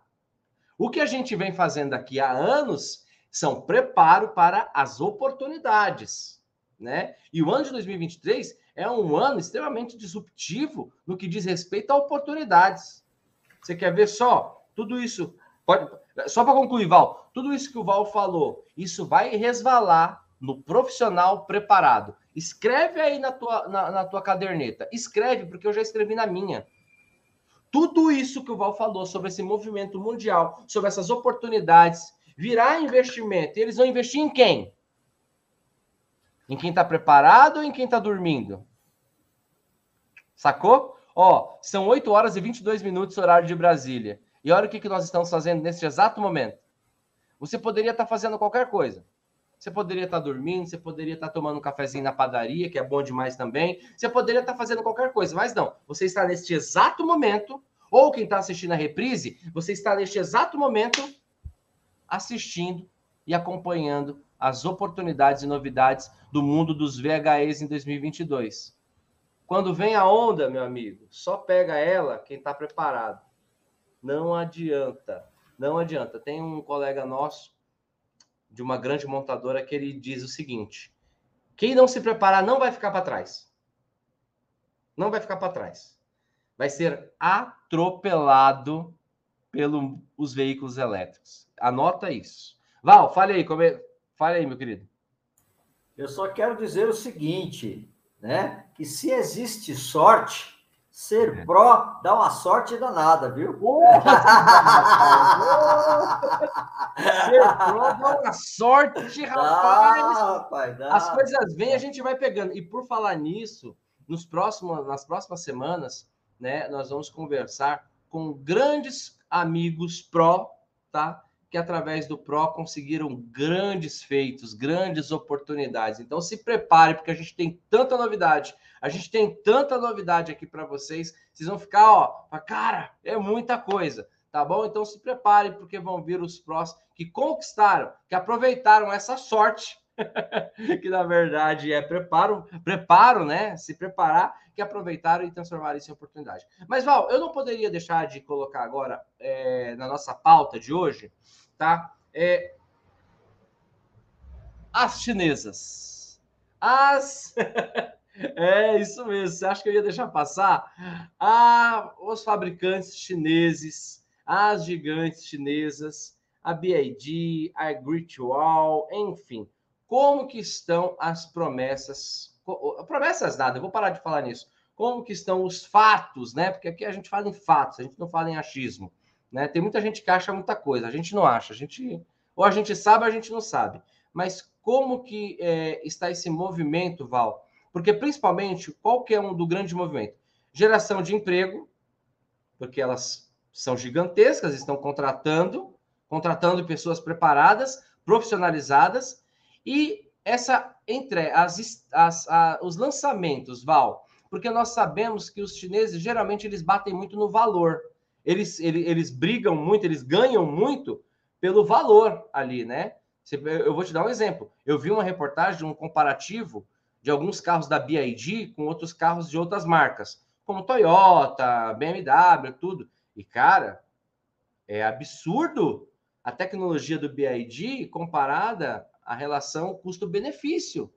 O 0.78 0.90
que 0.90 1.00
a 1.00 1.06
gente 1.06 1.36
vem 1.36 1.54
fazendo 1.54 1.94
aqui 1.94 2.20
há 2.20 2.32
anos 2.32 3.04
são 3.32 3.62
preparo 3.62 4.30
para 4.30 4.70
as 4.74 5.02
oportunidades, 5.02 6.42
né? 6.80 7.16
E 7.32 7.42
o 7.42 7.52
ano 7.52 7.66
de 7.66 7.72
2023 7.72 8.58
é 8.76 8.90
um 8.90 9.16
ano 9.16 9.40
extremamente 9.40 9.98
disruptivo 9.98 10.92
no 11.06 11.18
que 11.18 11.28
diz 11.28 11.46
respeito 11.46 11.92
a 11.92 11.96
oportunidades. 11.96 13.04
Você 13.62 13.76
quer 13.76 13.94
ver 13.94 14.08
só 14.08 14.68
tudo 14.76 15.00
isso? 15.00 15.36
Pode, 15.66 15.90
só 16.28 16.44
para 16.44 16.54
concluir, 16.54 16.88
Val, 16.88 17.30
tudo 17.34 17.54
isso 17.54 17.72
que 17.72 17.78
o 17.78 17.84
Val 17.84 18.12
falou, 18.12 18.66
isso 18.76 19.06
vai 19.06 19.36
resvalar 19.36 20.24
no 20.40 20.62
profissional 20.62 21.46
preparado. 21.46 22.16
Escreve 22.36 23.00
aí 23.00 23.18
na 23.18 23.32
tua, 23.32 23.68
na, 23.68 23.92
na 23.92 24.06
tua 24.06 24.22
caderneta. 24.22 24.90
Escreve, 24.92 25.46
porque 25.46 25.66
eu 25.66 25.74
já 25.74 25.82
escrevi 25.82 26.16
na 26.16 26.28
minha. 26.28 26.68
Tudo 27.74 28.12
isso 28.12 28.44
que 28.44 28.52
o 28.52 28.56
Val 28.56 28.78
falou 28.78 29.04
sobre 29.04 29.30
esse 29.30 29.42
movimento 29.42 30.00
mundial, 30.00 30.64
sobre 30.68 30.88
essas 30.88 31.10
oportunidades, 31.10 32.14
virar 32.38 32.80
investimento. 32.80 33.58
E 33.58 33.64
eles 33.64 33.78
vão 33.78 33.88
investir 33.88 34.22
em 34.22 34.30
quem? 34.30 34.72
Em 36.48 36.56
quem 36.56 36.70
está 36.70 36.86
preparado 36.86 37.58
ou 37.58 37.64
em 37.64 37.72
quem 37.72 37.86
está 37.86 37.98
dormindo? 37.98 38.64
Sacou? 40.36 40.96
Ó, 41.16 41.58
são 41.64 41.88
8 41.88 42.12
horas 42.12 42.36
e 42.36 42.42
22 42.42 42.84
minutos, 42.84 43.18
horário 43.18 43.48
de 43.48 43.56
Brasília. 43.56 44.22
E 44.44 44.52
olha 44.52 44.68
o 44.68 44.70
que, 44.70 44.80
que 44.80 44.88
nós 44.88 45.04
estamos 45.04 45.32
fazendo 45.32 45.64
nesse 45.64 45.84
exato 45.84 46.22
momento. 46.22 46.60
Você 47.40 47.58
poderia 47.58 47.90
estar 47.90 48.04
tá 48.04 48.10
fazendo 48.10 48.38
qualquer 48.38 48.70
coisa. 48.70 49.04
Você 49.64 49.72
poderia 49.72 50.04
estar 50.04 50.20
dormindo, 50.20 50.68
você 50.68 50.78
poderia 50.78 51.14
estar 51.14 51.30
tomando 51.30 51.58
um 51.58 51.62
cafezinho 51.62 52.04
na 52.04 52.12
padaria, 52.12 52.70
que 52.70 52.78
é 52.78 52.84
bom 52.84 53.02
demais 53.02 53.38
também. 53.38 53.80
Você 53.96 54.10
poderia 54.10 54.42
estar 54.42 54.58
fazendo 54.58 54.84
qualquer 54.84 55.14
coisa, 55.14 55.34
mas 55.34 55.56
não. 55.56 55.74
Você 55.88 56.04
está 56.04 56.28
neste 56.28 56.54
exato 56.54 57.08
momento, 57.08 57.64
ou 57.90 58.12
quem 58.12 58.26
está 58.26 58.40
assistindo 58.40 58.74
a 58.74 58.76
reprise, 58.76 59.40
você 59.54 59.72
está 59.72 59.96
neste 59.96 60.20
exato 60.20 60.58
momento 60.58 61.02
assistindo 62.06 62.90
e 63.26 63.34
acompanhando 63.34 64.22
as 64.38 64.66
oportunidades 64.66 65.44
e 65.44 65.48
novidades 65.48 66.12
do 66.30 66.44
mundo 66.44 66.74
dos 66.74 67.00
VHEs 67.00 67.62
em 67.62 67.68
2022. 67.68 68.78
Quando 69.48 69.74
vem 69.74 69.96
a 69.96 70.06
onda, 70.06 70.50
meu 70.50 70.66
amigo, 70.66 71.08
só 71.10 71.38
pega 71.38 71.78
ela 71.78 72.20
quem 72.20 72.36
está 72.36 72.54
preparado. 72.54 73.22
Não 74.02 74.36
adianta, 74.36 75.24
não 75.58 75.78
adianta. 75.78 76.20
Tem 76.20 76.42
um 76.42 76.62
colega 76.62 77.06
nosso 77.06 77.53
de 78.54 78.62
uma 78.62 78.78
grande 78.78 79.08
montadora 79.08 79.66
que 79.66 79.74
ele 79.74 79.92
diz 79.92 80.24
o 80.24 80.28
seguinte: 80.28 80.96
quem 81.58 81.74
não 81.74 81.88
se 81.88 82.00
preparar 82.00 82.46
não 82.46 82.60
vai 82.60 82.72
ficar 82.72 82.92
para 82.92 83.02
trás. 83.02 83.52
Não 84.96 85.10
vai 85.10 85.20
ficar 85.20 85.38
para 85.38 85.52
trás. 85.52 86.00
Vai 86.56 86.70
ser 86.70 87.12
atropelado 87.20 88.96
pelos 89.52 90.34
veículos 90.34 90.78
elétricos. 90.78 91.50
Anota 91.60 92.12
isso. 92.12 92.56
Val, 92.82 93.12
fale 93.14 93.34
aí, 93.34 93.44
come... 93.44 93.80
fale 94.16 94.38
aí, 94.38 94.46
meu 94.46 94.58
querido. 94.58 94.88
Eu 95.98 96.08
só 96.08 96.28
quero 96.28 96.56
dizer 96.56 96.88
o 96.88 96.94
seguinte, 96.94 97.92
né? 98.22 98.68
Que 98.76 98.86
se 98.86 99.10
existe 99.10 99.76
sorte, 99.76 100.53
Ser 100.94 101.40
é. 101.40 101.44
pró 101.44 102.00
dá 102.04 102.14
uma 102.14 102.30
sorte 102.30 102.78
danada, 102.78 103.32
viu? 103.32 103.52
Ser 107.26 107.58
pró 107.66 107.94
dá 107.94 108.20
uma 108.22 108.32
sorte, 108.32 109.26
rapaz. 109.26 110.04
Dá, 110.04 110.24
rapaz 110.26 110.78
dá. 110.78 110.96
As 110.96 111.10
coisas 111.10 111.56
vêm, 111.56 111.74
a 111.74 111.80
gente 111.80 112.00
vai 112.00 112.16
pegando. 112.16 112.56
E 112.56 112.62
por 112.62 112.86
falar 112.86 113.16
nisso, 113.16 113.76
nos 114.08 114.24
próximos, 114.24 114.86
nas 114.86 115.04
próximas 115.04 115.44
semanas, 115.44 116.08
né, 116.40 116.68
nós 116.68 116.92
vamos 116.92 117.10
conversar 117.10 117.90
com 118.08 118.32
grandes 118.32 119.18
amigos 119.32 120.00
pró, 120.00 120.48
tá? 120.92 121.23
Que 121.54 121.58
através 121.60 122.08
do 122.08 122.18
pró 122.18 122.48
conseguiram 122.48 123.16
grandes 123.16 124.02
feitos, 124.02 124.56
grandes 124.56 125.12
oportunidades. 125.12 126.00
Então 126.00 126.20
se 126.20 126.44
prepare, 126.44 126.96
porque 126.96 127.12
a 127.12 127.16
gente 127.16 127.36
tem 127.36 127.62
tanta 127.70 127.96
novidade 127.96 128.56
a 128.84 128.90
gente 128.90 129.10
tem 129.10 129.34
tanta 129.34 129.78
novidade 129.78 130.30
aqui 130.30 130.46
para 130.46 130.66
vocês. 130.66 131.16
Vocês 131.32 131.48
vão 131.48 131.58
ficar, 131.58 131.90
ó, 131.90 132.28
cara, 132.46 132.92
é 133.02 133.16
muita 133.16 133.58
coisa, 133.58 134.10
tá 134.30 134.44
bom? 134.44 134.66
Então 134.66 134.84
se 134.84 135.00
prepare, 135.00 135.54
porque 135.54 135.80
vão 135.80 136.04
vir 136.04 136.22
os 136.22 136.38
prós 136.38 136.76
que 136.94 137.06
conquistaram, 137.06 137.94
que 138.10 138.14
aproveitaram 138.14 138.92
essa 138.92 139.16
sorte, 139.16 139.80
que 140.82 140.90
na 140.90 141.04
verdade 141.04 141.72
é 141.72 141.82
preparo, 141.82 142.46
preparo, 142.62 143.24
né? 143.24 143.56
Se 143.56 143.74
preparar, 143.74 144.38
que 144.54 144.62
aproveitaram 144.62 145.24
e 145.24 145.32
transformaram 145.32 145.78
isso 145.78 145.90
em 145.90 145.94
oportunidade. 145.94 146.46
Mas, 146.68 146.84
Val, 146.84 147.10
eu 147.10 147.22
não 147.22 147.32
poderia 147.32 147.72
deixar 147.72 148.06
de 148.06 148.20
colocar 148.20 148.66
agora 148.66 149.02
é, 149.18 149.78
na 149.78 149.88
nossa 149.88 150.14
pauta 150.14 150.60
de 150.60 150.74
hoje, 150.74 151.10
tá? 151.64 151.96
É, 152.14 152.56
as 154.74 155.02
chinesas. 155.02 156.22
As. 156.60 157.34
É 158.16 158.78
isso 158.78 159.04
mesmo. 159.08 159.36
Você 159.36 159.44
acha 159.44 159.64
que 159.64 159.70
eu 159.70 159.74
ia 159.74 159.82
deixar 159.82 160.08
passar? 160.08 160.72
Ah, 161.20 161.96
os 162.00 162.24
fabricantes 162.24 162.96
chineses, 162.96 164.06
as 164.24 164.66
gigantes 164.66 165.26
chinesas, 165.26 166.16
a 166.44 166.54
BID, 166.54 167.52
a 167.56 167.74
Greatwall, 167.74 168.88
enfim. 168.92 169.50
Como 169.88 170.28
que 170.28 170.38
estão 170.38 170.96
as 171.00 171.26
promessas? 171.26 172.40
Promessas 172.88 173.36
nada, 173.36 173.58
eu 173.58 173.62
vou 173.64 173.72
parar 173.72 173.90
de 173.90 174.04
falar 174.04 174.22
nisso. 174.22 174.48
Como 174.76 175.04
que 175.04 175.12
estão 175.12 175.44
os 175.44 175.66
fatos, 175.66 176.36
né? 176.36 176.52
Porque 176.52 176.68
aqui 176.68 176.86
a 176.86 176.92
gente 176.92 177.10
fala 177.10 177.28
em 177.28 177.34
fatos, 177.34 177.80
a 177.80 177.84
gente 177.84 178.00
não 178.00 178.08
fala 178.08 178.30
em 178.30 178.38
achismo. 178.38 178.94
Né? 179.34 179.48
Tem 179.48 179.60
muita 179.60 179.82
gente 179.82 180.04
que 180.04 180.12
acha 180.12 180.32
muita 180.32 180.56
coisa, 180.56 180.86
a 180.88 180.92
gente 180.92 181.16
não 181.16 181.26
acha. 181.26 181.54
A 181.54 181.56
gente, 181.56 182.00
ou 182.36 182.46
a 182.46 182.52
gente 182.52 182.76
sabe, 182.76 183.04
ou 183.04 183.10
a 183.10 183.12
gente 183.12 183.32
não 183.32 183.42
sabe. 183.42 183.82
Mas 184.14 184.48
como 184.62 185.04
que 185.04 185.36
é, 185.42 185.86
está 185.86 186.12
esse 186.12 186.30
movimento, 186.30 187.08
Val? 187.08 187.44
Porque, 187.72 187.92
principalmente, 187.92 188.72
qual 188.72 189.04
que 189.04 189.16
é 189.16 189.20
um 189.20 189.34
do 189.34 189.48
grande 189.48 189.74
movimento? 189.74 190.16
Geração 190.54 191.02
de 191.02 191.16
emprego, 191.16 191.68
porque 192.60 192.80
elas 192.80 193.34
são 193.52 193.76
gigantescas, 193.76 194.54
estão 194.54 194.78
contratando, 194.78 195.74
contratando 196.08 196.64
pessoas 196.64 197.00
preparadas, 197.00 197.84
profissionalizadas, 198.06 199.24
e 199.66 200.08
essa 200.24 200.76
entre 200.88 201.32
as, 201.32 201.88
as 201.92 202.28
a, 202.28 202.60
os 202.62 202.78
lançamentos, 202.78 203.64
Val, 203.64 204.06
porque 204.30 204.50
nós 204.50 204.70
sabemos 204.70 205.30
que 205.30 205.42
os 205.42 205.58
chineses 205.58 206.00
geralmente 206.00 206.46
eles 206.46 206.62
batem 206.62 206.94
muito 206.94 207.16
no 207.16 207.30
valor. 207.30 207.80
Eles, 208.26 208.60
eles, 208.60 208.88
eles 208.88 209.12
brigam 209.12 209.56
muito, 209.56 209.86
eles 209.86 210.04
ganham 210.04 210.46
muito 210.46 211.04
pelo 211.40 211.66
valor 211.66 212.30
ali, 212.32 212.64
né? 212.64 212.96
Eu 213.66 213.74
vou 213.74 213.84
te 213.84 213.94
dar 213.94 214.06
um 214.06 214.10
exemplo. 214.10 214.52
Eu 214.66 214.78
vi 214.80 214.92
uma 214.92 215.04
reportagem 215.04 215.66
um 215.66 215.74
comparativo 215.74 216.66
de 217.02 217.12
alguns 217.12 217.42
carros 217.42 217.68
da 217.68 217.80
BID 217.80 218.54
com 218.56 218.66
outros 218.66 218.94
carros 218.94 219.30
de 219.30 219.38
outras 219.38 219.66
marcas, 219.66 220.26
como 220.46 220.64
Toyota, 220.64 221.74
BMW, 221.74 222.54
tudo. 222.60 222.90
E, 223.16 223.24
cara, 223.24 223.84
é 224.68 224.84
absurdo 224.84 225.90
a 226.24 226.32
tecnologia 226.32 226.98
do 226.98 227.10
BID 227.10 227.88
comparada 227.88 228.88
à 229.06 229.14
relação 229.14 229.76
custo-benefício. 229.76 230.92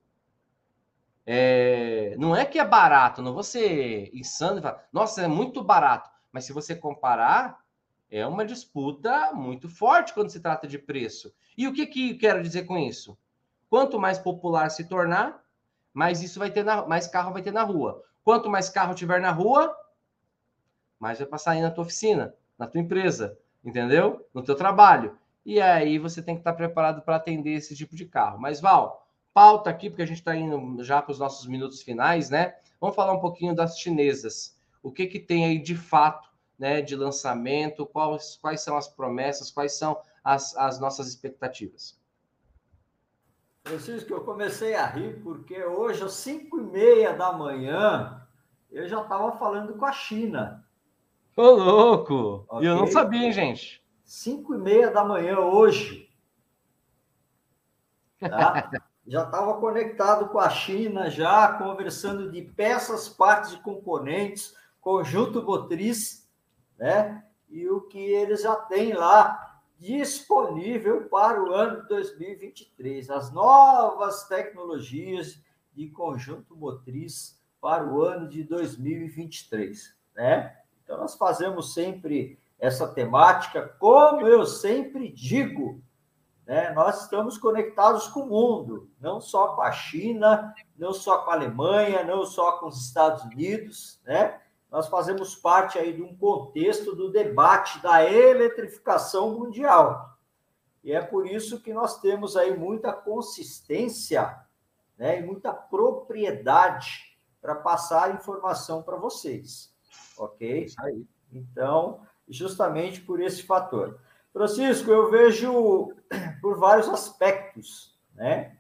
É, 1.27 2.15
não 2.19 2.37
é 2.37 2.45
que 2.45 2.59
é 2.59 2.65
barato, 2.65 3.21
não 3.21 3.35
vou 3.35 3.43
ser 3.43 4.15
insano 4.15 4.61
e 4.61 4.63
falar, 4.63 4.87
nossa, 4.93 5.23
é 5.23 5.27
muito 5.27 5.63
barato. 5.63 6.09
Mas 6.37 6.45
se 6.45 6.53
você 6.53 6.77
comparar, 6.77 7.65
é 8.11 8.27
uma 8.27 8.45
disputa 8.45 9.33
muito 9.33 9.71
forte 9.71 10.13
quando 10.13 10.29
se 10.29 10.39
trata 10.39 10.69
de 10.69 10.79
preço. 10.79 11.35
E 11.57 11.67
o 11.67 11.73
que, 11.73 11.87
que 11.87 12.13
quero 12.13 12.43
dizer 12.43 12.65
com 12.65 12.77
isso? 12.77 13.17
Quanto 13.71 13.99
mais 13.99 14.19
popular 14.19 14.71
se 14.71 14.87
tornar, 14.87 15.43
mais 15.95 16.21
isso 16.21 16.39
vai 16.39 16.51
ter 16.51 16.63
na, 16.63 16.87
mais 16.87 17.07
carro 17.07 17.33
vai 17.33 17.41
ter 17.41 17.53
na 17.53 17.63
rua. 17.63 18.05
Quanto 18.23 18.51
mais 18.51 18.69
carro 18.69 18.95
tiver 18.95 19.19
na 19.19 19.31
rua, 19.31 19.75
mais 21.01 21.21
vai 21.21 21.27
passar 21.27 21.53
aí 21.53 21.63
na 21.63 21.71
tua 21.71 21.85
oficina, 21.85 22.35
na 22.59 22.67
tua 22.67 22.83
empresa, 22.83 23.39
entendeu? 23.65 24.29
No 24.35 24.43
teu 24.43 24.55
trabalho. 24.55 25.17
e 25.43 25.59
aí 25.59 25.99
você 25.99 26.21
tem 26.21 26.35
que 26.35 26.43
estar 26.43 26.53
preparado 26.53 27.01
para 27.01 27.17
atender 27.17 27.55
esse 27.55 27.75
tipo 27.75 27.97
de 27.97 28.05
carro. 28.05 28.39
Mas, 28.39 28.61
Val, 28.61 29.09
pauta 29.33 29.71
aqui, 29.71 29.89
porque 29.89 30.03
a 30.03 30.07
gente 30.07 30.19
está 30.19 30.37
indo 30.37 30.85
já 30.85 31.01
para 31.01 31.13
os 31.13 31.19
nossos 31.19 31.47
minutos 31.47 31.81
finais, 31.81 32.29
né? 32.29 32.57
Vamos 32.79 32.95
falar 32.95 33.15
um 33.15 33.21
pouquinho 33.21 33.55
das 33.55 33.79
chinesas. 33.79 34.55
O 34.87 34.93
que, 34.93 35.09
que 35.09 35.19
tem 35.19 35.45
aí 35.45 35.59
de 35.59 35.75
fato 35.75 36.29
né, 36.57 36.81
de 36.81 36.95
lançamento? 36.95 37.85
Quais, 37.85 38.39
quais 38.41 38.61
são 38.61 38.77
as 38.77 38.87
promessas? 38.87 39.51
Quais 39.51 39.77
são 39.77 40.01
as, 40.23 40.57
as 40.57 40.79
nossas 40.79 41.09
expectativas? 41.09 41.99
Francisco, 43.65 44.13
eu 44.13 44.21
comecei 44.21 44.77
a 44.77 44.87
rir 44.87 45.21
porque 45.25 45.61
hoje, 45.65 46.05
às 46.05 46.13
5 46.13 46.61
e 46.61 46.63
meia 46.63 47.13
da 47.13 47.33
manhã, 47.33 48.25
eu 48.71 48.87
já 48.87 49.03
estava 49.03 49.33
falando 49.33 49.75
com 49.75 49.85
a 49.85 49.91
China. 49.91 50.65
Ô, 51.37 51.51
louco! 51.51 52.47
Okay? 52.49 52.63
E 52.63 52.71
eu 52.71 52.77
não 52.77 52.87
sabia, 52.87 53.25
hein, 53.27 53.33
gente? 53.33 53.85
5 54.05 54.55
e 54.55 54.59
meia 54.59 54.89
da 54.93 55.05
manhã 55.05 55.41
hoje. 55.41 56.09
Tá? 58.21 58.71
já 59.05 59.25
estava 59.25 59.59
conectado 59.59 60.29
com 60.29 60.39
a 60.39 60.49
China, 60.49 61.11
já 61.11 61.55
conversando 61.55 62.31
de 62.31 62.43
peças, 62.43 63.09
partes 63.09 63.55
e 63.55 63.59
componentes, 63.59 64.55
conjunto 64.87 65.43
motriz, 65.43 66.31
né? 66.79 67.25
E 67.49 67.69
o 67.69 67.81
que 67.81 67.99
eles 67.99 68.43
já 68.43 68.55
têm 68.55 68.93
lá 68.93 69.61
disponível 69.81 71.09
para 71.09 71.43
o 71.43 71.53
ano 71.53 71.83
de 71.83 71.89
2023. 71.89 73.11
As 73.11 73.33
novas 73.33 74.29
tecnologias 74.29 75.43
de 75.75 75.89
conjunto 75.89 76.55
motriz 76.55 77.37
para 77.61 77.85
o 77.85 78.01
ano 78.01 78.29
de 78.29 78.45
2023, 78.45 79.93
né? 80.15 80.57
Então, 80.85 80.99
nós 80.99 81.17
fazemos 81.17 81.75
sempre 81.75 82.39
essa 82.57 82.87
temática, 82.87 83.67
como 83.81 84.25
eu 84.25 84.47
sempre 84.47 85.11
digo, 85.11 85.83
né? 86.47 86.71
Nós 86.71 87.03
estamos 87.03 87.37
conectados 87.37 88.07
com 88.07 88.21
o 88.21 88.29
mundo, 88.29 88.89
não 89.01 89.21
só 89.21 89.49
com 89.49 89.63
a 89.63 89.73
China, 89.73 90.55
não 90.79 90.93
só 90.93 91.25
com 91.25 91.33
a 91.33 91.35
Alemanha, 91.35 92.05
não 92.05 92.25
só 92.25 92.53
com 92.59 92.67
os 92.69 92.87
Estados 92.87 93.25
Unidos, 93.25 94.01
né? 94.05 94.41
Nós 94.71 94.89
fazemos 94.89 95.35
parte 95.35 95.79
aí 95.79 95.93
de 95.93 96.03
um 96.03 96.17
contexto 96.17 96.95
do 96.95 97.11
debate 97.11 97.81
da 97.81 98.05
eletrificação 98.05 99.39
mundial. 99.39 100.17
E 100.83 100.93
é 100.93 101.01
por 101.01 101.27
isso 101.27 101.61
que 101.61 101.73
nós 101.73 102.01
temos 102.01 102.37
aí 102.37 102.57
muita 102.57 102.93
consistência, 102.93 104.41
né, 104.97 105.21
e 105.21 105.23
muita 105.23 105.53
propriedade 105.53 107.19
para 107.41 107.55
passar 107.55 108.15
informação 108.15 108.83
para 108.83 108.97
vocês. 108.97 109.75
OK? 110.17 110.67
Então, 111.33 112.01
justamente 112.29 113.01
por 113.01 113.21
esse 113.21 113.43
fator. 113.43 114.01
Francisco, 114.33 114.91
eu 114.91 115.11
vejo 115.11 115.93
por 116.41 116.59
vários 116.59 116.89
aspectos, 116.89 117.97
né? 118.15 118.57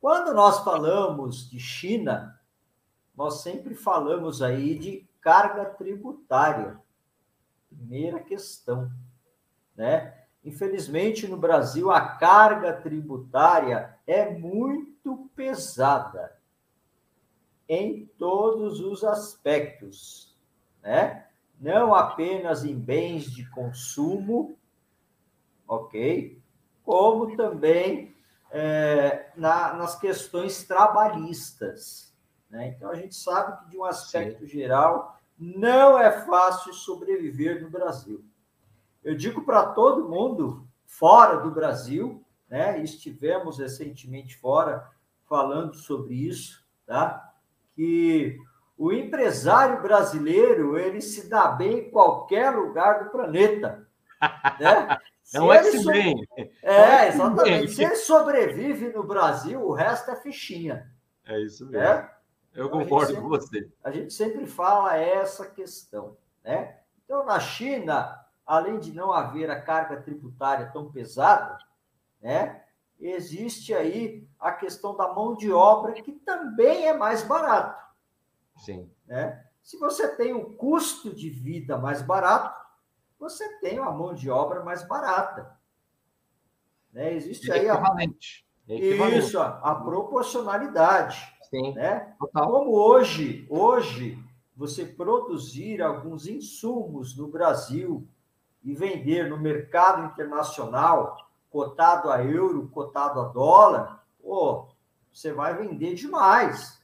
Quando 0.00 0.32
nós 0.32 0.62
falamos 0.62 1.50
de 1.50 1.58
China, 1.58 2.37
nós 3.18 3.40
sempre 3.40 3.74
falamos 3.74 4.40
aí 4.40 4.78
de 4.78 5.04
carga 5.20 5.64
tributária. 5.64 6.80
Primeira 7.68 8.20
questão, 8.20 8.88
né? 9.74 10.22
Infelizmente, 10.44 11.26
no 11.26 11.36
Brasil, 11.36 11.90
a 11.90 12.00
carga 12.00 12.72
tributária 12.72 13.98
é 14.06 14.30
muito 14.30 15.28
pesada 15.34 16.38
em 17.68 18.06
todos 18.16 18.78
os 18.78 19.02
aspectos, 19.02 20.38
né? 20.80 21.26
não 21.60 21.92
apenas 21.92 22.64
em 22.64 22.78
bens 22.78 23.24
de 23.24 23.50
consumo, 23.50 24.56
ok? 25.66 26.40
Como 26.84 27.36
também 27.36 28.14
é, 28.52 29.32
na, 29.36 29.74
nas 29.74 29.98
questões 29.98 30.62
trabalhistas. 30.62 32.07
Né? 32.50 32.68
Então, 32.68 32.90
a 32.90 32.94
gente 32.94 33.14
sabe 33.14 33.58
que, 33.58 33.70
de 33.70 33.78
um 33.78 33.84
aspecto 33.84 34.40
Sim. 34.40 34.48
geral, 34.48 35.18
não 35.38 35.98
é 35.98 36.24
fácil 36.26 36.72
sobreviver 36.72 37.62
no 37.62 37.70
Brasil. 37.70 38.24
Eu 39.04 39.14
digo 39.14 39.42
para 39.42 39.66
todo 39.66 40.08
mundo 40.08 40.66
fora 40.84 41.38
do 41.38 41.50
Brasil, 41.50 42.24
né? 42.48 42.82
estivemos 42.82 43.58
recentemente 43.58 44.36
fora 44.36 44.90
falando 45.28 45.74
sobre 45.74 46.14
isso, 46.14 46.64
tá? 46.86 47.32
que 47.74 48.38
o 48.76 48.92
empresário 48.92 49.82
brasileiro, 49.82 50.78
ele 50.78 51.00
se 51.00 51.28
dá 51.28 51.48
bem 51.48 51.78
em 51.78 51.90
qualquer 51.90 52.50
lugar 52.50 53.04
do 53.04 53.10
planeta. 53.10 53.86
Né? 54.58 54.98
É 55.32 55.40
um 55.40 55.52
X-Men. 55.52 56.26
É, 56.60 57.06
exatamente. 57.06 57.70
Se 57.70 57.84
ele 57.84 57.94
sobrevive 57.94 58.88
no 58.88 59.04
Brasil, 59.04 59.62
o 59.62 59.72
resto 59.72 60.10
é 60.10 60.16
fichinha. 60.16 60.90
É 61.24 61.38
isso 61.40 61.66
mesmo. 61.66 61.78
Né? 61.78 62.10
Eu 62.58 62.66
então, 62.66 62.80
concordo 62.80 63.06
sempre, 63.06 63.22
com 63.22 63.28
você. 63.28 63.70
A 63.84 63.90
gente 63.92 64.12
sempre 64.12 64.44
fala 64.44 64.96
essa 64.96 65.48
questão. 65.48 66.16
Né? 66.42 66.76
Então, 67.04 67.24
na 67.24 67.38
China, 67.38 68.18
além 68.44 68.80
de 68.80 68.92
não 68.92 69.12
haver 69.12 69.48
a 69.48 69.62
carga 69.62 70.02
tributária 70.02 70.68
tão 70.72 70.90
pesada, 70.90 71.56
né, 72.20 72.64
existe 72.98 73.72
aí 73.72 74.26
a 74.40 74.50
questão 74.50 74.96
da 74.96 75.06
mão 75.12 75.36
de 75.36 75.52
obra, 75.52 75.92
que 75.92 76.10
também 76.10 76.88
é 76.88 76.92
mais 76.92 77.22
barato. 77.22 77.80
Sim. 78.56 78.90
Né? 79.06 79.44
Se 79.62 79.78
você 79.78 80.08
tem 80.16 80.34
um 80.34 80.52
custo 80.56 81.14
de 81.14 81.30
vida 81.30 81.78
mais 81.78 82.02
barato, 82.02 82.60
você 83.20 83.48
tem 83.60 83.78
uma 83.78 83.92
mão 83.92 84.14
de 84.14 84.28
obra 84.28 84.64
mais 84.64 84.82
barata. 84.82 85.56
Né? 86.92 87.14
Existe 87.14 87.48
é 87.52 87.54
aí. 87.54 87.68
A... 87.68 87.80
É. 88.68 88.74
Isso, 89.16 89.40
a, 89.40 89.74
proporcionalidade. 89.76 91.37
Sim. 91.50 91.72
Né? 91.74 92.14
Como 92.32 92.72
hoje, 92.72 93.46
hoje, 93.48 94.18
você 94.56 94.84
produzir 94.84 95.80
alguns 95.82 96.26
insumos 96.26 97.16
no 97.16 97.28
Brasil 97.28 98.06
e 98.62 98.74
vender 98.74 99.30
no 99.30 99.38
mercado 99.38 100.04
internacional, 100.06 101.16
cotado 101.48 102.10
a 102.10 102.24
euro, 102.24 102.68
cotado 102.68 103.20
a 103.20 103.28
dólar, 103.28 104.04
pô, 104.20 104.68
você 105.12 105.32
vai 105.32 105.56
vender 105.56 105.94
demais. 105.94 106.78